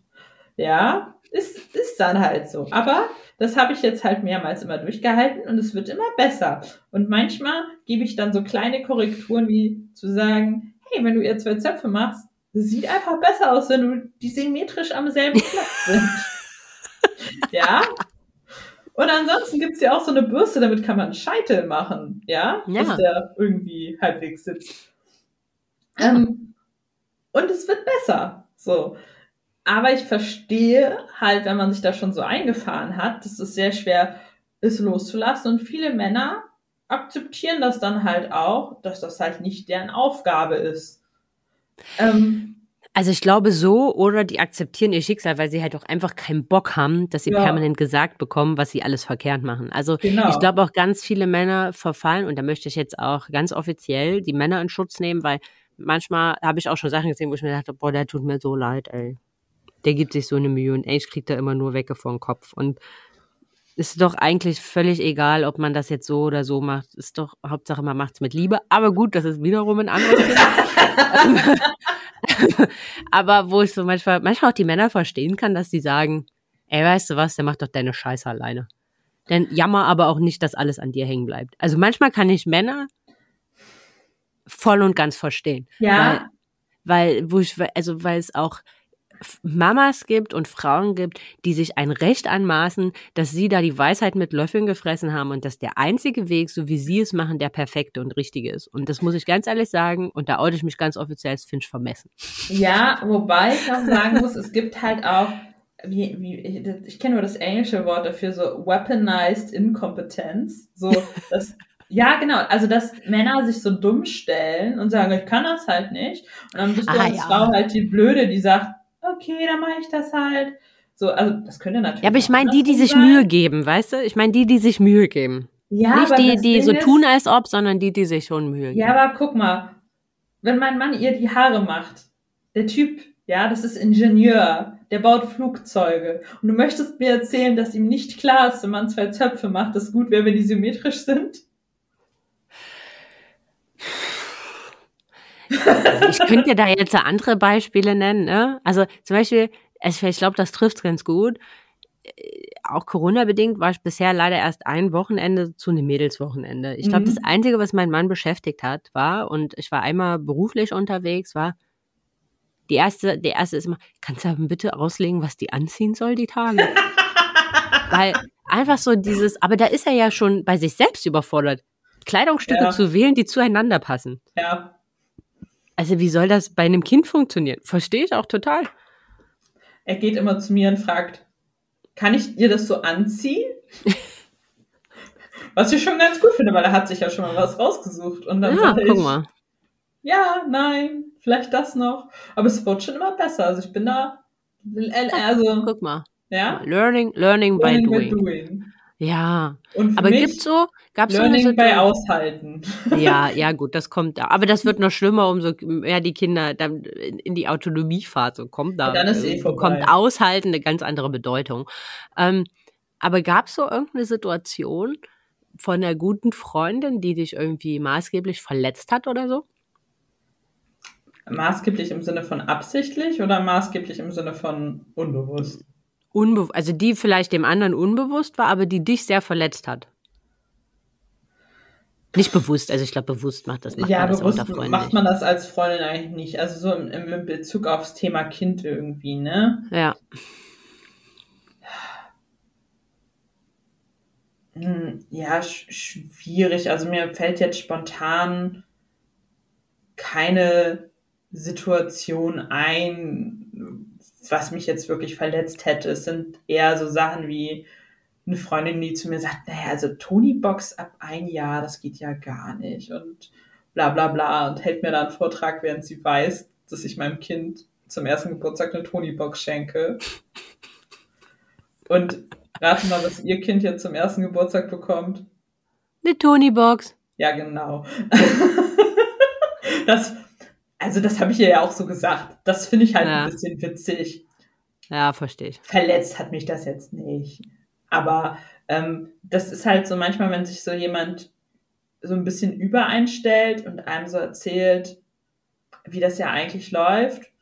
[0.56, 2.66] Ja, ist, ist dann halt so.
[2.70, 3.08] Aber
[3.39, 6.61] das habe ich jetzt halt mehrmals immer durchgehalten und es wird immer besser.
[6.91, 11.39] Und manchmal gebe ich dann so kleine Korrekturen wie zu sagen, hey, wenn du ihr
[11.39, 16.09] zwei Zöpfe machst, sieht einfach besser aus, wenn du die symmetrisch am selben Platz sind.
[17.53, 17.82] ja,
[18.99, 22.82] und ansonsten gibt's ja auch so eine Bürste, damit kann man Scheitel machen, ja, ja.
[22.82, 24.93] dass der irgendwie halbwegs sitzt.
[26.01, 26.55] Ähm,
[27.30, 28.49] und es wird besser.
[28.57, 28.97] So.
[29.68, 33.72] Aber ich verstehe halt, wenn man sich da schon so eingefahren hat, dass es sehr
[33.72, 34.18] schwer
[34.62, 35.52] ist, loszulassen.
[35.52, 36.42] Und viele Männer
[36.88, 41.02] akzeptieren das dann halt auch, dass das halt nicht deren Aufgabe ist.
[41.98, 46.16] Ähm, also ich glaube so, oder die akzeptieren ihr Schicksal, weil sie halt auch einfach
[46.16, 47.42] keinen Bock haben, dass sie ja.
[47.42, 49.70] permanent gesagt bekommen, was sie alles verkehrt machen.
[49.70, 50.30] Also genau.
[50.30, 54.22] ich glaube auch ganz viele Männer verfallen, und da möchte ich jetzt auch ganz offiziell
[54.22, 55.40] die Männer in Schutz nehmen, weil
[55.76, 58.40] manchmal habe ich auch schon Sachen gesehen, wo ich mir dachte, boah, der tut mir
[58.40, 59.18] so leid, ey.
[59.85, 62.12] Der gibt sich so eine Mühe und ey, ich krieg da immer nur Wecke vor
[62.12, 62.53] den Kopf.
[62.53, 62.79] Und
[63.76, 66.95] ist doch eigentlich völlig egal, ob man das jetzt so oder so macht.
[66.97, 68.59] Ist doch Hauptsache, man macht's mit Liebe.
[68.68, 71.68] Aber gut, das ist wiederum ein anderes Thema.
[73.12, 76.26] Aber wo ich so manchmal, manchmal auch die Männer verstehen kann, dass die sagen,
[76.66, 78.66] ey, weißt du was, der macht doch deine Scheiße alleine.
[79.29, 81.55] Denn jammer aber auch nicht, dass alles an dir hängen bleibt.
[81.59, 82.89] Also manchmal kann ich Männer
[84.45, 85.68] voll und ganz verstehen.
[85.79, 86.29] Ja.
[86.85, 88.61] Weil, weil wo ich, also weil es auch
[89.42, 94.14] Mamas gibt und Frauen gibt, die sich ein Recht anmaßen, dass sie da die Weisheit
[94.14, 97.48] mit Löffeln gefressen haben und dass der einzige Weg, so wie sie es machen, der
[97.48, 98.68] perfekte und richtige ist.
[98.68, 101.44] Und das muss ich ganz ehrlich sagen, und da oute ich mich ganz offiziell als
[101.44, 102.10] Finch vermessen.
[102.48, 105.28] Ja, wobei ich auch sagen muss, es gibt halt auch,
[105.84, 110.68] wie, wie, ich, ich kenne nur das englische Wort dafür, so weaponized Inkompetenz.
[110.74, 110.92] So,
[111.30, 111.56] das
[111.88, 112.36] ja, genau.
[112.36, 116.26] Also, dass Männer sich so dumm stellen und sagen, ich kann das halt nicht.
[116.52, 117.22] Und dann bist du ah, als ja.
[117.22, 118.74] Frau halt die Blöde, die sagt,
[119.14, 120.54] okay, dann mache ich das halt.
[120.94, 122.02] So, also das könnte natürlich.
[122.02, 123.00] Ja, aber ich meine die, die sich sein.
[123.00, 124.02] Mühe geben, weißt du?
[124.02, 125.48] Ich meine die, die sich Mühe geben.
[125.70, 128.68] Ja, Nicht die, die so ist, tun als ob, sondern die, die sich schon Mühe
[128.68, 128.78] geben.
[128.78, 129.76] Ja, aber guck mal,
[130.42, 132.06] wenn mein Mann ihr die Haare macht,
[132.54, 136.22] der Typ, ja, das ist Ingenieur, der baut Flugzeuge.
[136.42, 139.76] Und du möchtest mir erzählen, dass ihm nicht klar ist, wenn man zwei Zöpfe macht,
[139.76, 141.38] dass gut wäre, wenn die symmetrisch sind?
[145.49, 148.24] Ich könnte da jetzt andere Beispiele nennen.
[148.24, 148.61] Ne?
[148.64, 149.51] Also zum Beispiel,
[149.82, 151.38] ich glaube, das trifft ganz gut.
[152.62, 156.76] Auch Corona-bedingt war ich bisher leider erst ein Wochenende zu einem Mädelswochenende.
[156.76, 157.14] Ich glaube, mhm.
[157.14, 161.55] das Einzige, was mein Mann beschäftigt hat, war, und ich war einmal beruflich unterwegs, war,
[162.70, 166.26] die erste, der erste ist immer, kannst du bitte auslegen, was die anziehen soll, die
[166.26, 166.59] Tage?
[167.90, 168.12] Weil
[168.46, 171.62] einfach so dieses, aber da ist er ja schon bei sich selbst überfordert,
[172.05, 172.70] Kleidungsstücke ja.
[172.70, 174.20] zu wählen, die zueinander passen.
[174.36, 174.78] Ja.
[175.79, 177.61] Also wie soll das bei einem Kind funktionieren?
[177.62, 178.64] Verstehe ich auch total.
[179.85, 181.24] Er geht immer zu mir und fragt,
[181.95, 183.53] kann ich dir das so anziehen?
[185.55, 188.26] was ich schon ganz gut finde, weil er hat sich ja schon mal was rausgesucht.
[188.26, 189.22] Und dann ja, guck ich, mal.
[190.03, 192.11] Ja, nein, vielleicht das noch.
[192.35, 193.47] Aber es wird schon immer besser.
[193.47, 194.24] Also ich bin da,
[195.12, 195.62] also.
[195.64, 196.03] Guck mal.
[196.29, 196.61] Ja?
[196.64, 198.11] Learning, learning, learning by, doing.
[198.11, 198.64] by doing.
[198.99, 199.57] Ja.
[199.95, 200.66] aber gibt's so,
[200.99, 202.61] gab's Learning so bei Aushalten.
[202.99, 204.24] Ja, ja, gut, das kommt da.
[204.30, 208.76] Aber das wird noch schlimmer, umso mehr die Kinder dann in die Autonomiephase kommen.
[208.76, 209.61] Da ja, dann ist eh vorbei.
[209.61, 211.70] kommt Aushalten eine ganz andere Bedeutung.
[212.16, 212.44] Ähm,
[212.99, 214.96] aber gab's so irgendeine Situation
[215.57, 219.44] von einer guten Freundin, die dich irgendwie maßgeblich verletzt hat oder so?
[221.30, 225.64] Maßgeblich im Sinne von absichtlich oder maßgeblich im Sinne von unbewusst?
[226.11, 229.86] Unbe also die vielleicht dem anderen unbewusst war, aber die dich sehr verletzt hat.
[232.16, 233.76] Nicht bewusst, also ich glaube, bewusst macht das.
[233.76, 236.40] Macht ja, man das bewusst macht man das als Freundin eigentlich nicht.
[236.40, 239.62] Also so im, im Bezug aufs Thema Kind irgendwie, ne?
[239.70, 239.94] Ja.
[244.54, 246.70] Hm, ja, schwierig.
[246.70, 248.64] Also mir fällt jetzt spontan
[249.96, 250.90] keine
[251.30, 253.98] Situation ein,
[254.30, 255.90] was mich jetzt wirklich verletzt hätte.
[255.90, 257.66] Es sind eher so Sachen wie
[258.29, 262.12] eine Freundin, die zu mir sagt, naja, also Tony-Box ab ein Jahr, das geht ja
[262.12, 263.31] gar nicht und
[263.74, 267.18] bla bla bla und hält mir da einen Vortrag, während sie weiß, dass ich meinem
[267.20, 269.99] Kind zum ersten Geburtstag eine Tony-Box schenke.
[271.89, 272.18] Und
[272.61, 275.24] rate mal, was ihr Kind jetzt zum ersten Geburtstag bekommt.
[276.05, 276.95] Eine Tony-Box.
[277.16, 277.85] Ja, genau.
[279.87, 280.12] das
[280.79, 282.39] also das habe ich ihr ja auch so gesagt.
[282.45, 283.24] Das finde ich halt ja.
[283.24, 284.26] ein bisschen witzig.
[284.89, 285.61] Ja, verstehe ich.
[285.62, 287.43] Verletzt hat mich das jetzt nicht.
[287.91, 291.32] Aber ähm, das ist halt so manchmal, wenn sich so jemand
[292.03, 294.99] so ein bisschen übereinstellt und einem so erzählt,
[295.84, 297.32] wie das ja eigentlich läuft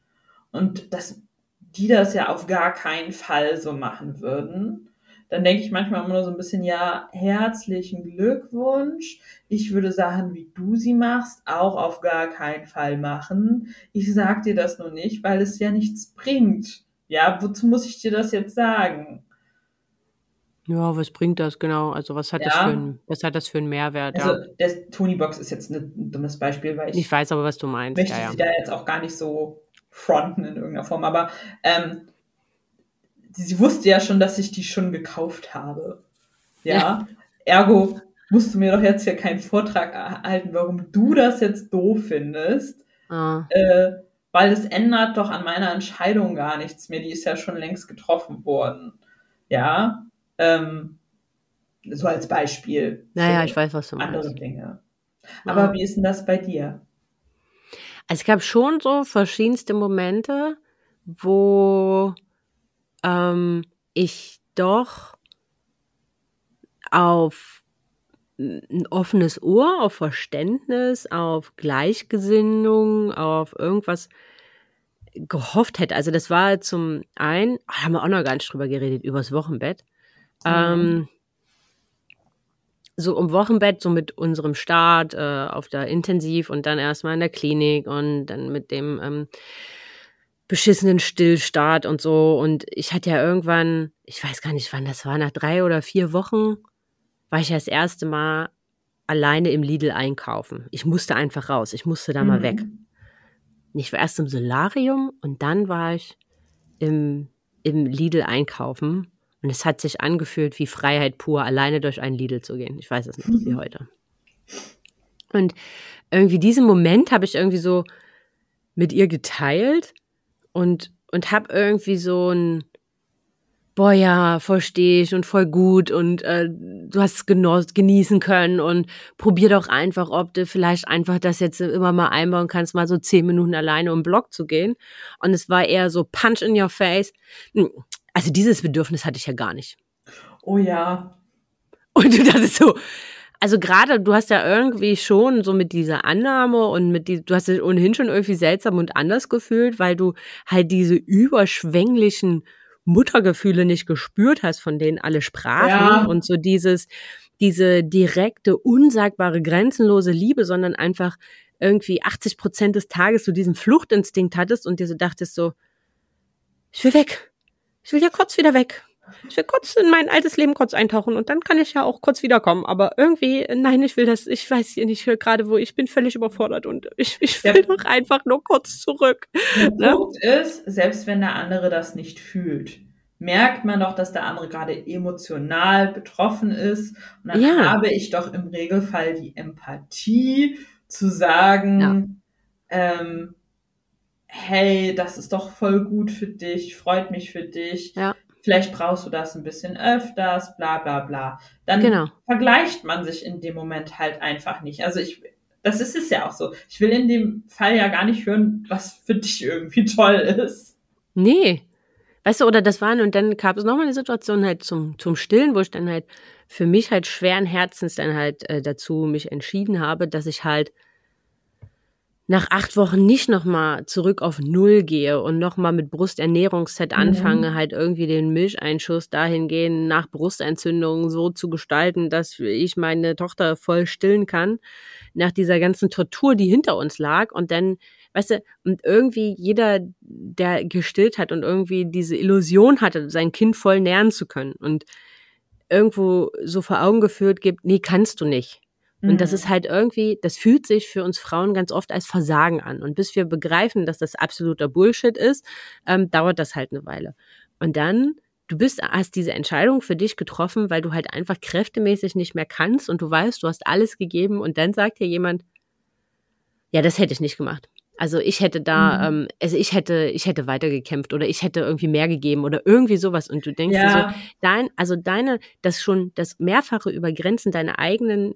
[0.52, 1.20] und dass
[1.60, 4.86] die das ja auf gar keinen Fall so machen würden
[5.28, 9.20] dann denke ich manchmal immer nur so ein bisschen, ja, herzlichen Glückwunsch.
[9.48, 13.74] Ich würde Sachen, wie du sie machst, auch auf gar keinen Fall machen.
[13.92, 16.84] Ich sag dir das nur nicht, weil es ja nichts bringt.
[17.08, 19.24] Ja, wozu muss ich dir das jetzt sagen?
[20.66, 21.90] Ja, was bringt das genau?
[21.90, 22.48] Also was hat ja.
[22.48, 24.16] das für ein, was hat das für einen Mehrwert?
[24.16, 24.46] Also ja.
[24.58, 27.66] der Tony Box ist jetzt ein dummes Beispiel, weil ich, ich weiß aber, was du
[27.66, 27.98] meinst.
[27.98, 31.30] Möchte ja, sie da jetzt auch gar nicht so fronten in irgendeiner Form, aber
[31.62, 32.08] ähm,
[33.30, 36.02] sie wusste ja schon, dass ich die schon gekauft habe.
[36.64, 36.74] Ja.
[36.74, 37.08] ja.
[37.44, 38.00] Ergo
[38.30, 42.84] musst du mir doch jetzt hier keinen Vortrag erhalten, warum du das jetzt doof findest.
[43.08, 43.46] Ah.
[43.50, 43.92] Äh,
[44.32, 47.00] weil es ändert doch an meiner Entscheidung gar nichts mehr.
[47.00, 48.94] Die ist ja schon längst getroffen worden.
[49.48, 50.05] Ja.
[50.38, 50.98] Ähm,
[51.90, 53.08] so als Beispiel.
[53.14, 54.14] Naja, ich weiß, was du meinst.
[54.14, 54.80] Andere Dinge.
[55.44, 55.72] Aber ja.
[55.72, 56.80] wie ist denn das bei dir?
[58.08, 60.56] Also es gab schon so verschiedenste Momente,
[61.04, 62.14] wo
[63.02, 63.62] ähm,
[63.94, 65.16] ich doch
[66.90, 67.62] auf
[68.38, 74.08] ein offenes Ohr, auf Verständnis, auf Gleichgesinnung, auf irgendwas
[75.14, 75.96] gehofft hätte.
[75.96, 79.32] Also das war zum einen, ah, haben wir auch noch gar nicht drüber geredet, übers
[79.32, 79.84] Wochenbett.
[80.46, 80.52] Mhm.
[80.52, 81.08] Ähm,
[82.96, 87.20] so um Wochenbett, so mit unserem Start äh, auf der Intensiv und dann erstmal in
[87.20, 89.28] der Klinik und dann mit dem ähm,
[90.48, 92.38] beschissenen Stillstart und so.
[92.38, 95.82] Und ich hatte ja irgendwann, ich weiß gar nicht wann das war, nach drei oder
[95.82, 96.56] vier Wochen
[97.28, 98.48] war ich ja das erste Mal
[99.06, 100.66] alleine im Lidl einkaufen.
[100.70, 101.72] Ich musste einfach raus.
[101.72, 102.28] Ich musste da mhm.
[102.28, 102.64] mal weg.
[103.74, 106.16] Ich war erst im Solarium und dann war ich
[106.78, 107.28] im,
[107.62, 109.12] im Lidl einkaufen.
[109.46, 112.80] Und es hat sich angefühlt wie Freiheit pur, alleine durch einen Lidl zu gehen.
[112.80, 113.88] Ich weiß es noch wie heute.
[115.32, 115.54] Und
[116.10, 117.84] irgendwie diesen Moment habe ich irgendwie so
[118.74, 119.94] mit ihr geteilt
[120.50, 122.64] und, und habe irgendwie so ein,
[123.76, 128.58] boah ja, verstehe ich und voll gut und äh, du hast es genoss, genießen können
[128.58, 132.88] und probier doch einfach, ob du vielleicht einfach das jetzt immer mal einbauen kannst, mal
[132.88, 134.74] so zehn Minuten alleine um den Block zu gehen.
[135.20, 137.12] Und es war eher so Punch in your face.
[138.16, 139.76] Also dieses Bedürfnis hatte ich ja gar nicht.
[140.42, 141.18] Oh ja.
[141.92, 142.74] Und du dachtest so,
[143.40, 147.34] also gerade, du hast ja irgendwie schon so mit dieser Annahme und mit die, du
[147.34, 150.14] hast dich ohnehin schon irgendwie seltsam und anders gefühlt, weil du
[150.46, 152.44] halt diese überschwänglichen
[152.86, 156.04] Muttergefühle nicht gespürt hast, von denen alle sprachen ja.
[156.06, 156.88] und so dieses,
[157.38, 161.18] diese direkte, unsagbare, grenzenlose Liebe, sondern einfach
[161.60, 165.52] irgendwie 80 Prozent des Tages so diesen Fluchtinstinkt hattest und dir so dachtest so,
[166.72, 167.30] ich will weg.
[167.86, 168.84] Ich will ja kurz wieder weg.
[169.28, 172.00] Ich will kurz in mein altes Leben kurz eintauchen und dann kann ich ja auch
[172.00, 172.66] kurz wiederkommen.
[172.66, 176.16] Aber irgendwie, nein, ich will das, ich weiß hier nicht gerade, wo ich bin völlig
[176.16, 177.62] überfordert und ich, ich will ja.
[177.62, 179.28] doch einfach nur kurz zurück.
[179.54, 179.92] Der ne?
[179.92, 182.80] Punkt ist, selbst wenn der andere das nicht fühlt,
[183.20, 186.96] merkt man doch, dass der andere gerade emotional betroffen ist.
[187.22, 187.70] Und dann ja.
[187.70, 190.58] habe ich doch im Regelfall die Empathie
[190.88, 191.80] zu sagen,
[192.68, 193.00] ja.
[193.00, 193.36] ähm,
[194.36, 197.94] hey, das ist doch voll gut für dich, freut mich für dich.
[197.94, 198.14] Ja
[198.46, 201.40] vielleicht brauchst du das ein bisschen öfters, bla bla bla.
[201.66, 202.06] Dann genau.
[202.26, 204.84] vergleicht man sich in dem Moment halt einfach nicht.
[204.84, 205.20] Also ich,
[205.64, 206.54] das ist es ja auch so.
[206.68, 210.76] Ich will in dem Fall ja gar nicht hören, was für dich irgendwie toll ist.
[211.14, 211.62] Nee.
[212.22, 215.16] Weißt du, oder das waren, und dann gab es nochmal eine Situation halt zum, zum
[215.16, 216.04] Stillen, wo ich dann halt
[216.46, 220.72] für mich halt schweren Herzens dann halt äh, dazu mich entschieden habe, dass ich halt
[222.28, 226.98] nach acht Wochen nicht nochmal zurück auf Null gehe und nochmal mit Brusternährungsset mhm.
[226.98, 233.54] anfange, halt irgendwie den Milcheinschuss dahingehend nach Brustentzündung so zu gestalten, dass ich meine Tochter
[233.56, 234.58] voll stillen kann,
[235.14, 237.76] nach dieser ganzen Tortur, die hinter uns lag und dann,
[238.14, 243.54] weißt du, und irgendwie jeder, der gestillt hat und irgendwie diese Illusion hatte, sein Kind
[243.54, 244.84] voll nähren zu können und
[245.68, 248.65] irgendwo so vor Augen geführt gibt, nee, kannst du nicht
[249.02, 249.34] und das mhm.
[249.34, 252.82] ist halt irgendwie, das fühlt sich für uns Frauen ganz oft als Versagen an.
[252.82, 255.44] Und bis wir begreifen, dass das absoluter Bullshit ist,
[255.86, 257.14] ähm, dauert das halt eine Weile.
[257.58, 258.14] Und dann,
[258.48, 262.46] du bist, hast diese Entscheidung für dich getroffen, weil du halt einfach kräftemäßig nicht mehr
[262.46, 265.42] kannst und du weißt, du hast alles gegeben und dann sagt dir jemand,
[266.72, 267.68] ja, das hätte ich nicht gemacht.
[267.98, 269.22] Also ich hätte da, mhm.
[269.22, 272.96] ähm, also ich hätte, ich hätte weitergekämpft oder ich hätte irgendwie mehr gegeben oder irgendwie
[272.96, 273.28] sowas.
[273.28, 273.84] Und du denkst ja.
[273.84, 278.34] dir so, dein, also deine, das schon, das mehrfache Übergrenzen deiner eigenen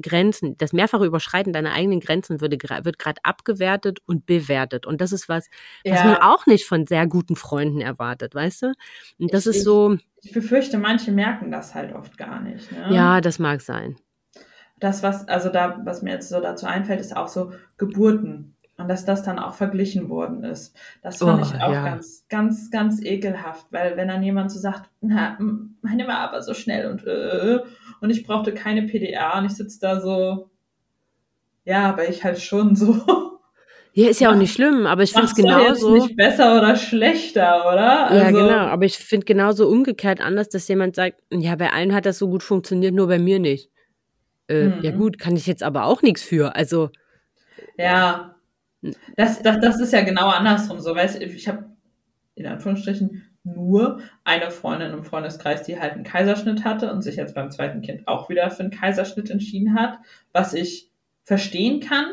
[0.00, 4.86] Grenzen, das mehrfache Überschreiten deiner eigenen Grenzen würde, wird gerade abgewertet und bewertet.
[4.86, 5.48] Und das ist was,
[5.84, 6.04] was ja.
[6.04, 8.72] man auch nicht von sehr guten Freunden erwartet, weißt du?
[9.18, 9.98] Und das ich, ist so.
[10.22, 12.70] Ich befürchte, manche merken das halt oft gar nicht.
[12.72, 12.88] Ne?
[12.90, 13.96] Ja, das mag sein.
[14.80, 18.56] Das, was, also da, was mir jetzt so dazu einfällt, ist auch so Geburten.
[18.78, 20.76] Und dass das dann auch verglichen worden ist.
[21.02, 21.84] Das fand oh, ich auch ja.
[21.84, 25.36] ganz, ganz, ganz ekelhaft, weil wenn dann jemand so sagt, na,
[25.82, 27.58] meine war aber so schnell und äh,
[28.00, 30.50] und ich brauchte keine PDA und ich sitze da so,
[31.64, 33.02] ja, aber ich halt schon so.
[33.92, 35.96] Ja, ist ja auch nicht schlimm, aber ich finde es genauso.
[35.96, 38.08] Ist nicht besser oder schlechter, oder?
[38.08, 41.92] Also, ja, genau, aber ich finde genauso umgekehrt anders, dass jemand sagt, ja, bei allen
[41.92, 43.70] hat das so gut funktioniert, nur bei mir nicht.
[44.46, 44.82] Äh, mhm.
[44.82, 46.90] Ja gut, kann ich jetzt aber auch nichts für, also.
[47.76, 48.36] Ja,
[49.16, 51.64] das, das, das ist ja genau andersrum so, weißt ich habe
[52.34, 57.34] in Anführungsstrichen nur eine Freundin im Freundeskreis, die halt einen Kaiserschnitt hatte und sich jetzt
[57.34, 59.98] beim zweiten Kind auch wieder für einen Kaiserschnitt entschieden hat,
[60.32, 60.90] was ich
[61.24, 62.06] verstehen kann,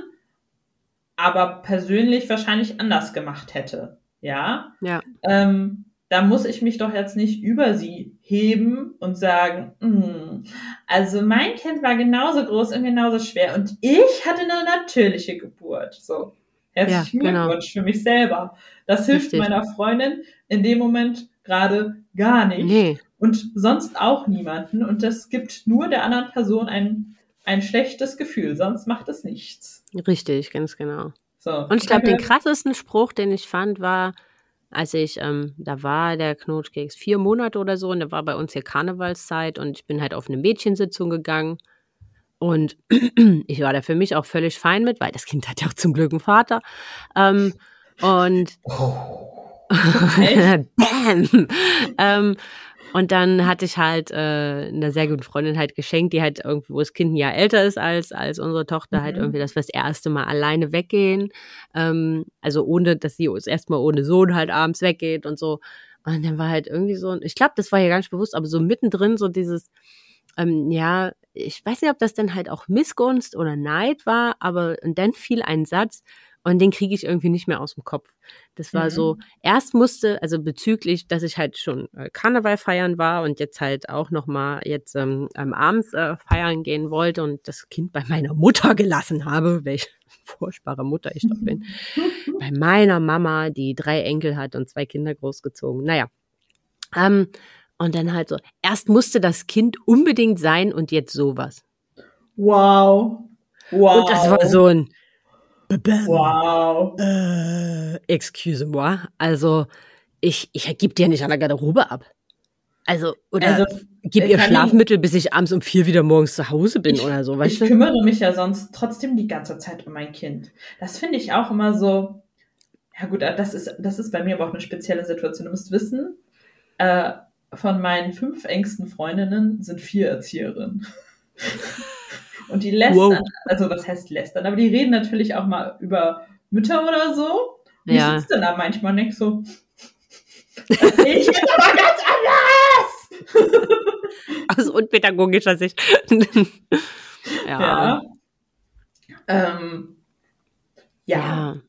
[1.15, 3.97] aber persönlich wahrscheinlich anders gemacht hätte.
[4.21, 4.73] Ja.
[4.81, 5.01] Ja.
[5.23, 10.47] Ähm, da muss ich mich doch jetzt nicht über sie heben und sagen, mm,
[10.87, 15.95] also mein Kind war genauso groß und genauso schwer und ich hatte eine natürliche Geburt.
[15.95, 16.35] So.
[16.75, 17.45] Herzlichen ja, genau.
[17.45, 18.57] Glückwunsch für mich selber.
[18.85, 19.39] Das hilft Richtig.
[19.39, 22.65] meiner Freundin in dem Moment gerade gar nicht.
[22.65, 22.99] Nee.
[23.17, 24.83] Und sonst auch niemanden.
[24.83, 27.15] Und das gibt nur der anderen Person ein,
[27.45, 28.55] ein schlechtes Gefühl.
[28.55, 29.85] Sonst macht es nichts.
[30.07, 31.13] Richtig, ganz genau.
[31.39, 34.13] So, und ich glaube, den krassesten Spruch, den ich fand, war,
[34.71, 38.35] als ich, ähm, da war der Knutschkeks vier Monate oder so und da war bei
[38.35, 41.59] uns hier Karnevalszeit und ich bin halt auf eine Mädchensitzung gegangen
[42.39, 42.77] und
[43.47, 45.73] ich war da für mich auch völlig fein mit, weil das Kind hat ja auch
[45.73, 46.61] zum Glück einen Vater.
[47.15, 47.53] Ähm,
[48.01, 49.31] und oh.
[50.75, 51.47] Bam!
[51.97, 52.35] ähm,
[52.93, 56.73] und dann hatte ich halt äh, einer sehr guten Freundin halt geschenkt, die halt irgendwie,
[56.73, 59.17] wo das Kind ein Jahr älter ist als, als unsere Tochter, halt mhm.
[59.17, 61.29] halt irgendwie, dass wir das erste Mal alleine weggehen.
[61.73, 65.59] Ähm, also ohne, dass sie uns erstmal ohne Sohn halt abends weggeht und so.
[66.05, 68.45] Und dann war halt irgendwie so, ich glaube, das war ja gar nicht bewusst, aber
[68.45, 69.71] so mittendrin so dieses,
[70.37, 74.77] ähm, ja, ich weiß nicht, ob das dann halt auch Missgunst oder Neid war, aber
[74.83, 76.03] und dann fiel ein Satz,
[76.45, 78.13] und den kriege ich irgendwie nicht mehr aus dem Kopf.
[78.53, 78.89] Das war mhm.
[78.91, 83.59] so, erst musste, also bezüglich, dass ich halt schon äh, Karneval feiern war und jetzt
[83.61, 88.35] halt auch nochmal jetzt ähm, abends äh, feiern gehen wollte und das Kind bei meiner
[88.35, 89.87] Mutter gelassen habe, welche
[90.23, 91.65] furchtbare Mutter ich doch bin.
[92.39, 95.83] bei meiner Mama, die drei Enkel hat und zwei Kinder großgezogen.
[95.83, 96.11] Naja.
[96.95, 97.29] Ähm,
[97.77, 101.63] und dann halt so, erst musste das Kind unbedingt sein und jetzt sowas.
[102.35, 103.19] Wow.
[103.71, 103.99] Wow.
[103.99, 104.89] Und das war so ein
[105.67, 106.07] Bam.
[106.07, 106.99] Wow.
[106.99, 108.99] Äh, excuse moi.
[109.17, 109.65] Also,
[110.21, 112.05] ich, ich gebe dir nicht an der Garderobe ab.
[112.85, 113.65] Also, oder also,
[114.03, 117.23] gib ihr Schlafmittel, bis ich abends um vier wieder morgens zu Hause bin ich, oder
[117.23, 117.65] so, weißt ich du?
[117.65, 120.51] Ich kümmere mich ja sonst trotzdem die ganze Zeit um mein Kind.
[120.79, 122.21] Das finde ich auch immer so.
[122.99, 125.45] Ja, gut, das ist, das ist bei mir aber auch eine spezielle Situation.
[125.45, 126.15] Du musst wissen,
[126.77, 127.13] äh,
[127.55, 130.87] von meinen fünf engsten Freundinnen sind vier Erzieherinnen.
[132.49, 133.19] Und die lästern, wow.
[133.45, 137.59] also was heißt lästern, aber die reden natürlich auch mal über Mütter oder so.
[137.87, 138.15] Und ja.
[138.15, 139.43] ich sitze dann da manchmal nicht so,
[140.67, 143.65] das sehe ich jetzt aber ganz anders.
[144.57, 145.81] Aus unpädagogischer Sicht.
[147.47, 147.59] ja.
[147.59, 148.01] Ja.
[149.27, 149.97] Ähm,
[151.05, 151.17] ja.
[151.17, 151.61] ja.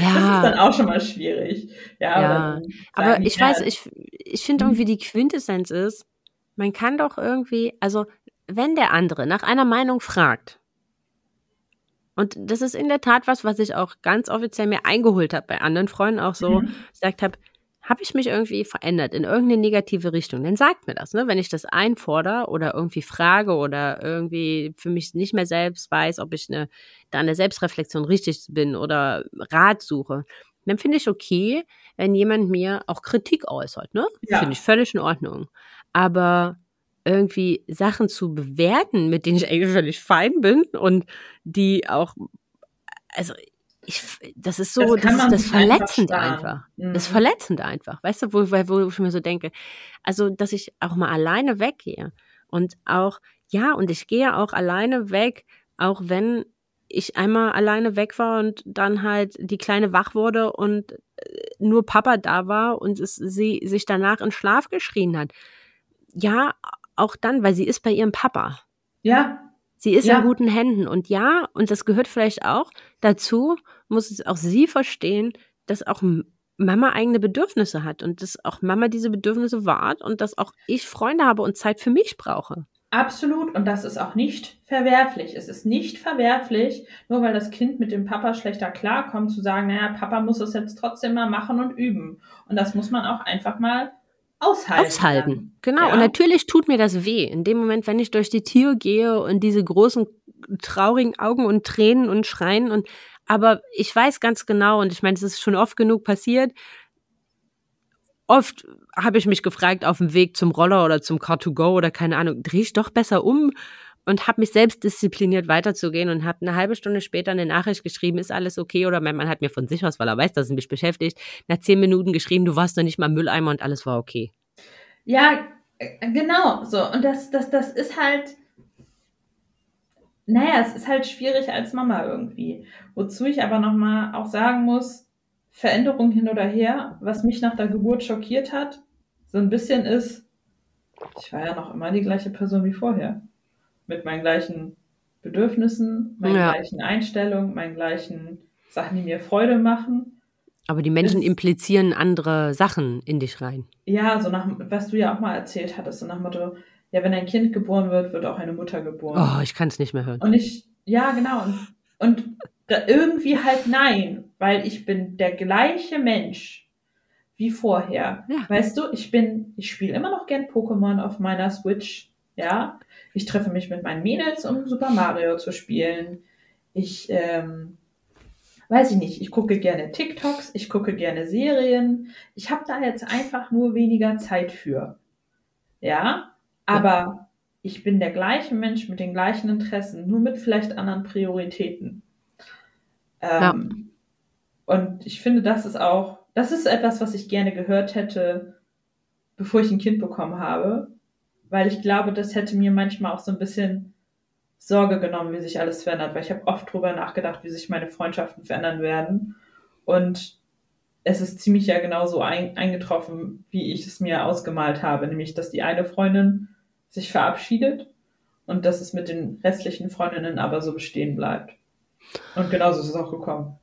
[0.00, 0.14] Ja.
[0.14, 1.70] Das ist dann auch schon mal schwierig.
[1.98, 2.62] Ja, ja.
[2.92, 6.06] aber ich weiß, ich, ich finde irgendwie die Quintessenz ist,
[6.56, 8.06] man kann doch irgendwie, also
[8.46, 10.58] wenn der andere nach einer Meinung fragt,
[12.16, 15.46] und das ist in der Tat was, was ich auch ganz offiziell mir eingeholt habe,
[15.46, 16.74] bei anderen Freunden auch so, mhm.
[16.92, 17.38] gesagt habe,
[17.90, 21.26] habe ich mich irgendwie verändert in irgendeine negative Richtung, dann sagt mir das, ne?
[21.26, 26.20] Wenn ich das einfordere oder irgendwie frage oder irgendwie für mich nicht mehr selbst weiß,
[26.20, 26.68] ob ich eine,
[27.10, 30.24] da eine Selbstreflexion richtig bin oder Rat suche,
[30.66, 31.64] dann finde ich okay,
[31.96, 34.06] wenn jemand mir auch Kritik äußert, ne?
[34.22, 34.38] Ja.
[34.38, 35.48] Finde ich völlig in Ordnung.
[35.92, 36.58] Aber
[37.04, 41.06] irgendwie Sachen zu bewerten, mit denen ich eigentlich völlig fein bin und
[41.42, 42.14] die auch,
[43.08, 43.34] also
[43.84, 44.02] ich,
[44.36, 46.32] das ist so, das, das ist das verletzend einfach.
[46.32, 46.68] einfach.
[46.76, 46.94] Mhm.
[46.94, 48.02] Das ist verletzend einfach.
[48.02, 49.50] Weißt du, wo, wo ich mir so denke,
[50.02, 52.12] also, dass ich auch mal alleine weggehe
[52.48, 56.44] und auch, ja, und ich gehe auch alleine weg, auch wenn
[56.88, 60.96] ich einmal alleine weg war und dann halt die Kleine wach wurde und äh,
[61.58, 65.32] nur Papa da war und es, sie sich danach in Schlaf geschrien hat.
[66.12, 66.54] Ja,
[66.96, 68.58] auch dann, weil sie ist bei ihrem Papa.
[69.02, 69.49] Ja.
[69.82, 70.18] Sie ist ja.
[70.18, 70.86] in guten Händen.
[70.86, 72.70] Und ja, und das gehört vielleicht auch
[73.00, 73.56] dazu,
[73.88, 75.32] muss es auch sie verstehen,
[75.64, 76.02] dass auch
[76.58, 80.86] Mama eigene Bedürfnisse hat und dass auch Mama diese Bedürfnisse wahrt und dass auch ich
[80.86, 82.66] Freunde habe und Zeit für mich brauche.
[82.90, 83.54] Absolut.
[83.54, 85.34] Und das ist auch nicht verwerflich.
[85.34, 89.68] Es ist nicht verwerflich, nur weil das Kind mit dem Papa schlechter klarkommt, zu sagen,
[89.68, 92.20] naja, Papa muss es jetzt trotzdem mal machen und üben.
[92.48, 93.92] Und das muss man auch einfach mal
[94.40, 94.86] aushalten.
[94.86, 95.86] Aushalten, genau.
[95.88, 95.92] Ja.
[95.92, 97.24] Und natürlich tut mir das weh.
[97.24, 100.06] In dem Moment, wenn ich durch die Tür gehe und diese großen
[100.62, 102.88] traurigen Augen und Tränen und Schreien und
[103.26, 106.52] aber ich weiß ganz genau und ich meine, es ist schon oft genug passiert.
[108.26, 108.66] Oft
[108.96, 112.42] habe ich mich gefragt auf dem Weg zum Roller oder zum Car2Go oder keine Ahnung,
[112.42, 113.52] drehe ich doch besser um
[114.06, 118.18] und habe mich selbst diszipliniert weiterzugehen und habe eine halbe Stunde später eine Nachricht geschrieben,
[118.18, 118.86] ist alles okay?
[118.86, 121.18] Oder mein Mann hat mir von sich aus, weil er weiß, dass er mich beschäftigt,
[121.48, 124.32] nach zehn Minuten geschrieben, du warst noch nicht mal Mülleimer und alles war okay.
[125.04, 125.46] Ja,
[125.78, 126.90] äh, genau, so.
[126.90, 128.36] Und das, das, das ist halt,
[130.26, 132.66] naja, es ist halt schwierig als Mama irgendwie.
[132.94, 135.06] Wozu ich aber nochmal auch sagen muss,
[135.50, 138.80] Veränderung hin oder her, was mich nach der Geburt schockiert hat,
[139.26, 140.26] so ein bisschen ist,
[141.18, 143.22] ich war ja noch immer die gleiche Person wie vorher
[143.90, 144.76] mit meinen gleichen
[145.20, 146.52] Bedürfnissen, meinen ja.
[146.52, 148.38] gleichen Einstellungen, meinen gleichen
[148.70, 150.22] Sachen, die mir Freude machen.
[150.66, 153.66] Aber die Menschen das, implizieren andere Sachen in dich rein.
[153.84, 156.56] Ja, so nach, was du ja auch mal erzählt hattest, so nach dem Motto,
[156.92, 159.36] ja, wenn ein Kind geboren wird, wird auch eine Mutter geboren.
[159.36, 160.20] Oh, ich kann es nicht mehr hören.
[160.22, 161.42] Und ich, ja, genau.
[161.42, 162.36] Und, und
[162.86, 166.68] irgendwie halt nein, weil ich bin der gleiche Mensch
[167.36, 168.24] wie vorher.
[168.28, 168.48] Ja.
[168.48, 172.78] Weißt du, ich bin, ich spiele immer noch gern Pokémon auf meiner Switch, ja.
[173.12, 176.22] Ich treffe mich mit meinen Mädels, um Super Mario zu spielen.
[176.72, 177.76] Ich, ähm,
[178.68, 182.14] weiß ich nicht, ich gucke gerne TikToks, ich gucke gerne Serien.
[182.34, 184.98] Ich habe da jetzt einfach nur weniger Zeit für.
[185.80, 186.34] Ja,
[186.66, 187.28] aber
[187.62, 192.02] ich bin der gleiche Mensch mit den gleichen Interessen, nur mit vielleicht anderen Prioritäten.
[193.20, 194.74] Ähm, ja.
[194.76, 198.60] Und ich finde, das ist auch, das ist etwas, was ich gerne gehört hätte,
[199.36, 200.92] bevor ich ein Kind bekommen habe
[201.50, 203.92] weil ich glaube, das hätte mir manchmal auch so ein bisschen
[204.58, 207.88] Sorge genommen, wie sich alles verändert, weil ich habe oft drüber nachgedacht, wie sich meine
[207.88, 209.36] Freundschaften verändern werden.
[209.84, 210.38] Und
[211.02, 215.50] es ist ziemlich ja genauso ein, eingetroffen, wie ich es mir ausgemalt habe, nämlich dass
[215.50, 216.48] die eine Freundin
[216.88, 217.88] sich verabschiedet
[218.46, 221.52] und dass es mit den restlichen Freundinnen aber so bestehen bleibt.
[222.34, 223.58] Und genauso ist es auch gekommen.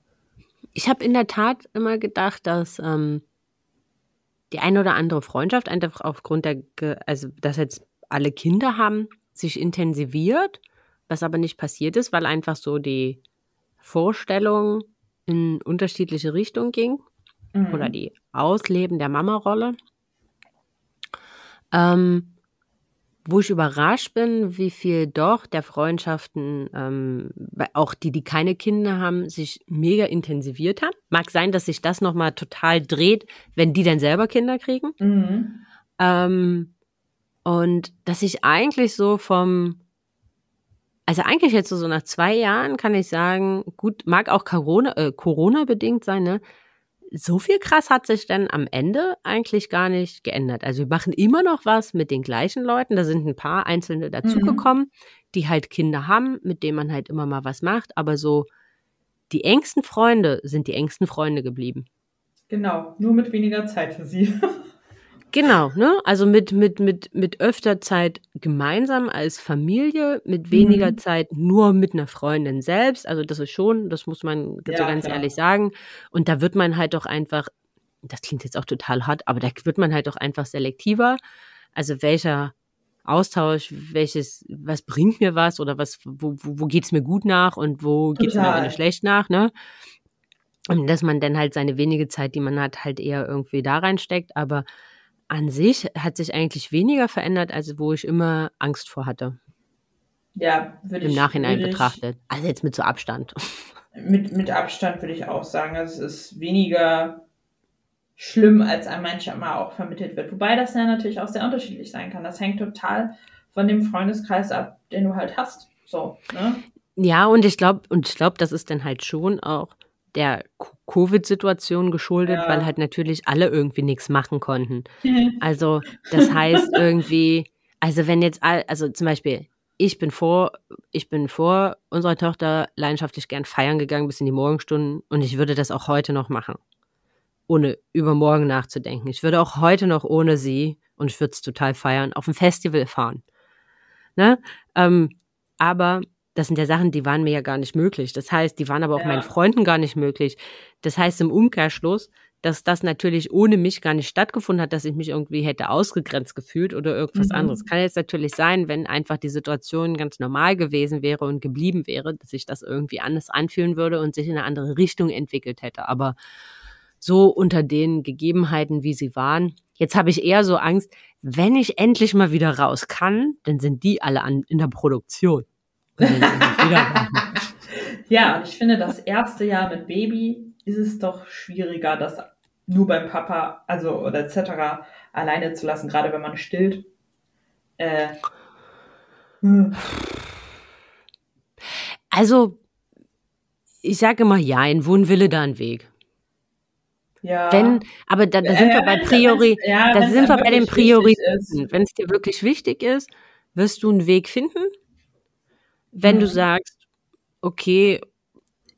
[0.73, 3.21] Ich habe in der Tat immer gedacht, dass ähm,
[4.53, 6.63] die eine oder andere Freundschaft einfach aufgrund der,
[7.05, 10.61] also dass jetzt alle Kinder haben, sich intensiviert,
[11.07, 13.21] was aber nicht passiert ist, weil einfach so die
[13.77, 14.83] Vorstellung
[15.25, 16.99] in unterschiedliche Richtungen ging
[17.53, 17.73] mhm.
[17.73, 19.75] oder die Ausleben der Mama-Rolle.
[21.71, 22.36] Ähm,
[23.27, 27.29] wo ich überrascht bin, wie viel doch der Freundschaften, ähm,
[27.73, 30.95] auch die, die keine Kinder haben, sich mega intensiviert haben.
[31.09, 33.25] Mag sein, dass sich das nochmal total dreht,
[33.55, 34.93] wenn die dann selber Kinder kriegen.
[34.99, 35.59] Mhm.
[35.99, 36.73] Ähm,
[37.43, 39.81] und dass ich eigentlich so vom,
[41.05, 45.11] also eigentlich jetzt so nach zwei Jahren kann ich sagen, gut, mag auch Corona, äh,
[45.11, 46.41] Corona bedingt sein, ne?
[47.11, 50.63] So viel krass hat sich dann am Ende eigentlich gar nicht geändert.
[50.63, 52.95] Also wir machen immer noch was mit den gleichen Leuten.
[52.95, 54.91] Da sind ein paar Einzelne dazugekommen, mhm.
[55.35, 57.95] die halt Kinder haben, mit denen man halt immer mal was macht.
[57.97, 58.45] Aber so
[59.31, 61.85] die engsten Freunde sind die engsten Freunde geblieben.
[62.49, 64.33] Genau, nur mit weniger Zeit für sie.
[65.37, 65.99] Genau, ne?
[66.03, 70.97] Also mit, mit, mit, mit öfter Zeit gemeinsam als Familie, mit weniger mhm.
[70.97, 73.07] Zeit nur mit einer Freundin selbst.
[73.07, 75.17] Also das ist schon, das muss man ja, so ganz klar.
[75.17, 75.73] ehrlich sagen.
[76.09, 77.49] Und da wird man halt doch einfach,
[78.01, 81.17] das klingt jetzt auch total hart, aber da wird man halt doch einfach selektiver.
[81.71, 82.55] Also welcher
[83.03, 87.57] Austausch, welches, was bringt mir was oder was, wo, wo, wo geht's mir gut nach
[87.57, 88.63] und wo geht's Total.
[88.63, 89.51] mir schlecht nach, ne?
[90.67, 93.77] Und dass man dann halt seine wenige Zeit, die man hat, halt eher irgendwie da
[93.77, 94.65] reinsteckt, aber
[95.27, 99.39] an sich hat sich eigentlich weniger verändert, als wo ich immer Angst vor hatte.
[100.35, 101.11] Ja, würde ich.
[101.11, 102.17] Im Nachhinein betrachtet.
[102.27, 103.33] Also jetzt mit so Abstand.
[103.99, 105.75] Mit, mit Abstand würde ich auch sagen.
[105.75, 107.25] Also es ist weniger
[108.15, 110.31] schlimm, als einem manchmal auch vermittelt wird.
[110.31, 112.23] Wobei das ja natürlich auch sehr unterschiedlich sein kann.
[112.23, 113.15] Das hängt total
[113.53, 115.69] von dem Freundeskreis ab, den du halt hast.
[115.87, 116.57] So, ne?
[116.95, 119.69] Ja, und ich glaube, und ich glaube, das ist dann halt schon auch
[120.17, 120.43] der
[120.87, 122.47] Covid-Situation geschuldet, ja.
[122.47, 124.83] weil halt natürlich alle irgendwie nichts machen konnten.
[125.39, 127.45] Also das heißt irgendwie,
[127.79, 129.45] also wenn jetzt, all, also zum Beispiel,
[129.77, 130.53] ich bin vor,
[130.91, 135.37] ich bin vor unserer Tochter leidenschaftlich gern feiern gegangen bis in die Morgenstunden und ich
[135.37, 136.55] würde das auch heute noch machen,
[137.45, 139.07] ohne über morgen nachzudenken.
[139.07, 142.33] Ich würde auch heute noch ohne sie und ich würde es total feiern auf ein
[142.33, 143.21] Festival fahren.
[144.15, 144.39] Ne?
[144.73, 145.09] Ähm,
[145.59, 146.01] aber
[146.37, 148.13] das sind ja Sachen, die waren mir ja gar nicht möglich.
[148.13, 149.07] Das heißt, die waren aber auch ja.
[149.07, 150.37] meinen Freunden gar nicht möglich.
[150.81, 152.11] Das heißt im Umkehrschluss,
[152.43, 156.35] dass das natürlich ohne mich gar nicht stattgefunden hat, dass ich mich irgendwie hätte ausgegrenzt
[156.35, 157.35] gefühlt oder irgendwas mhm.
[157.35, 157.65] anderes.
[157.65, 162.13] Kann jetzt natürlich sein, wenn einfach die Situation ganz normal gewesen wäre und geblieben wäre,
[162.13, 165.89] dass sich das irgendwie anders anfühlen würde und sich in eine andere Richtung entwickelt hätte.
[165.89, 166.15] Aber
[166.99, 171.79] so unter den Gegebenheiten, wie sie waren, jetzt habe ich eher so Angst, wenn ich
[171.79, 175.43] endlich mal wieder raus kann, dann sind die alle an, in der Produktion.
[178.09, 182.19] ja, und ich finde, das erste Jahr mit Baby ist es doch schwieriger, das
[182.67, 184.83] nur beim Papa, also oder etc.
[185.13, 186.85] alleine zu lassen, gerade wenn man stillt.
[187.77, 188.09] Äh,
[189.41, 189.75] hm.
[192.09, 192.59] Also,
[193.81, 195.89] ich sage immer ja, ein Wohnwille da ein Weg.
[197.21, 197.51] Ja.
[197.51, 201.71] Wenn, aber da, da sind wir bei Priori, ja, da sind wir bei den Prioritäten.
[201.71, 203.09] Wenn es dir wirklich wichtig ist,
[203.53, 204.63] wirst du einen Weg finden.
[205.99, 206.21] Wenn mhm.
[206.21, 206.77] du sagst,
[207.41, 207.99] okay,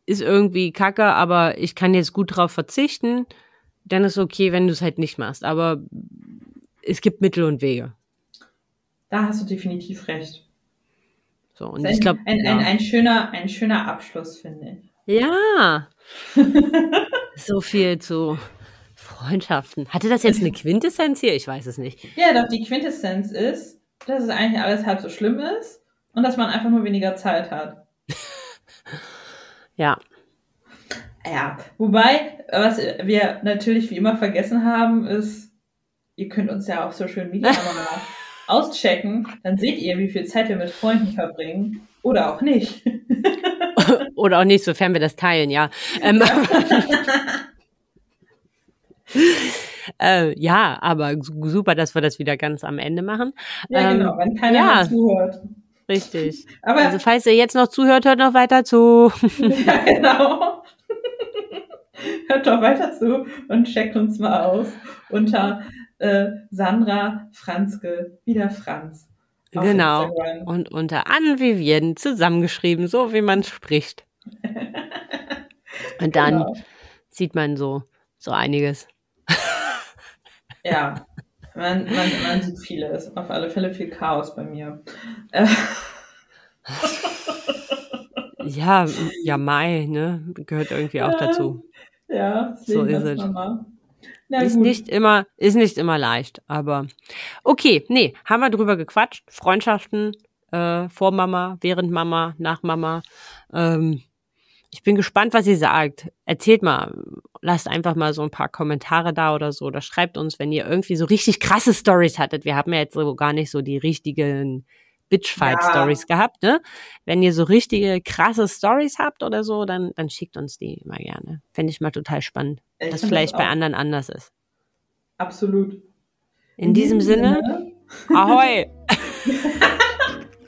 [0.05, 3.25] ist irgendwie kacke, aber ich kann jetzt gut drauf verzichten,
[3.83, 5.43] dann ist okay, wenn du es halt nicht machst.
[5.43, 5.83] Aber
[6.81, 7.93] es gibt Mittel und Wege.
[9.09, 10.45] Da hast du definitiv recht.
[11.55, 12.19] So, und ich glaube.
[12.25, 12.57] Ein, ja.
[12.57, 15.19] ein, ein, schöner, ein schöner Abschluss, finde ich.
[15.21, 15.89] Ja.
[17.35, 18.37] so viel zu
[18.95, 19.89] Freundschaften.
[19.89, 21.35] Hatte das jetzt eine Quintessenz hier?
[21.35, 21.99] Ich weiß es nicht.
[22.15, 25.79] Ja, doch, die Quintessenz ist, dass es eigentlich alles halb so schlimm ist
[26.19, 27.87] und dass man einfach nur weniger Zeit hat.
[29.77, 29.97] ja.
[31.25, 35.53] Ja, wobei, was wir natürlich wie immer vergessen haben, ist,
[36.17, 38.01] ihr könnt uns ja auf Social Media mal
[38.47, 41.87] auschecken, dann seht ihr, wie viel Zeit wir mit Freunden verbringen.
[42.01, 42.85] Oder auch nicht.
[44.15, 45.69] Oder auch nicht, sofern wir das teilen, ja.
[46.01, 46.21] Ähm,
[50.01, 53.33] äh, ja, aber super, dass wir das wieder ganz am Ende machen.
[53.69, 54.83] Ja, genau, wenn keiner ja.
[54.89, 55.41] zuhört.
[55.89, 56.45] Richtig.
[56.61, 59.11] Aber also falls ihr jetzt noch zuhört, hört noch weiter zu.
[59.65, 60.63] ja, genau.
[62.27, 64.67] hört doch weiter zu und checkt uns mal aus
[65.09, 65.63] unter
[65.97, 69.09] äh, Sandra Franzke, wieder Franz.
[69.51, 70.03] Genau.
[70.03, 70.47] Instagram.
[70.47, 74.05] Und unter Anne Vivien zusammengeschrieben, so wie man spricht.
[76.01, 76.53] und dann genau.
[77.09, 77.83] sieht man so,
[78.19, 78.87] so einiges.
[80.63, 81.07] ja,
[81.55, 83.15] man, man, man sieht vieles.
[83.15, 84.81] Auf alle Fälle viel Chaos bei mir.
[85.31, 85.47] Äh.
[88.45, 88.87] Ja,
[89.23, 90.23] ja, Mai, ne?
[90.33, 91.27] Gehört irgendwie auch Ja.
[91.27, 91.63] dazu.
[92.07, 93.21] Ja, So ist es.
[94.29, 94.61] Ist gut.
[94.61, 96.87] nicht immer, ist nicht immer leicht, aber
[97.43, 99.23] okay, nee, haben wir drüber gequatscht.
[99.29, 100.15] Freundschaften
[100.51, 103.01] äh, vor Mama, während Mama, nach Mama.
[103.53, 104.01] Ähm,
[104.71, 106.11] ich bin gespannt, was ihr sagt.
[106.25, 107.03] Erzählt mal,
[107.41, 109.65] lasst einfach mal so ein paar Kommentare da oder so.
[109.65, 112.45] Oder schreibt uns, wenn ihr irgendwie so richtig krasse Stories hattet.
[112.45, 114.65] Wir haben ja jetzt so gar nicht so die richtigen
[115.09, 116.61] Bitchfight-Stories gehabt, ne?
[117.05, 120.99] Wenn ihr so richtige krasse Stories habt oder so, dann, dann schickt uns die mal
[120.99, 121.41] gerne.
[121.51, 124.31] Fände ich mal total spannend, Ich dass vielleicht das bei anderen anders ist.
[125.17, 125.81] Absolut.
[126.57, 127.73] In, diesem Sinne,
[128.13, 128.69] ahoi,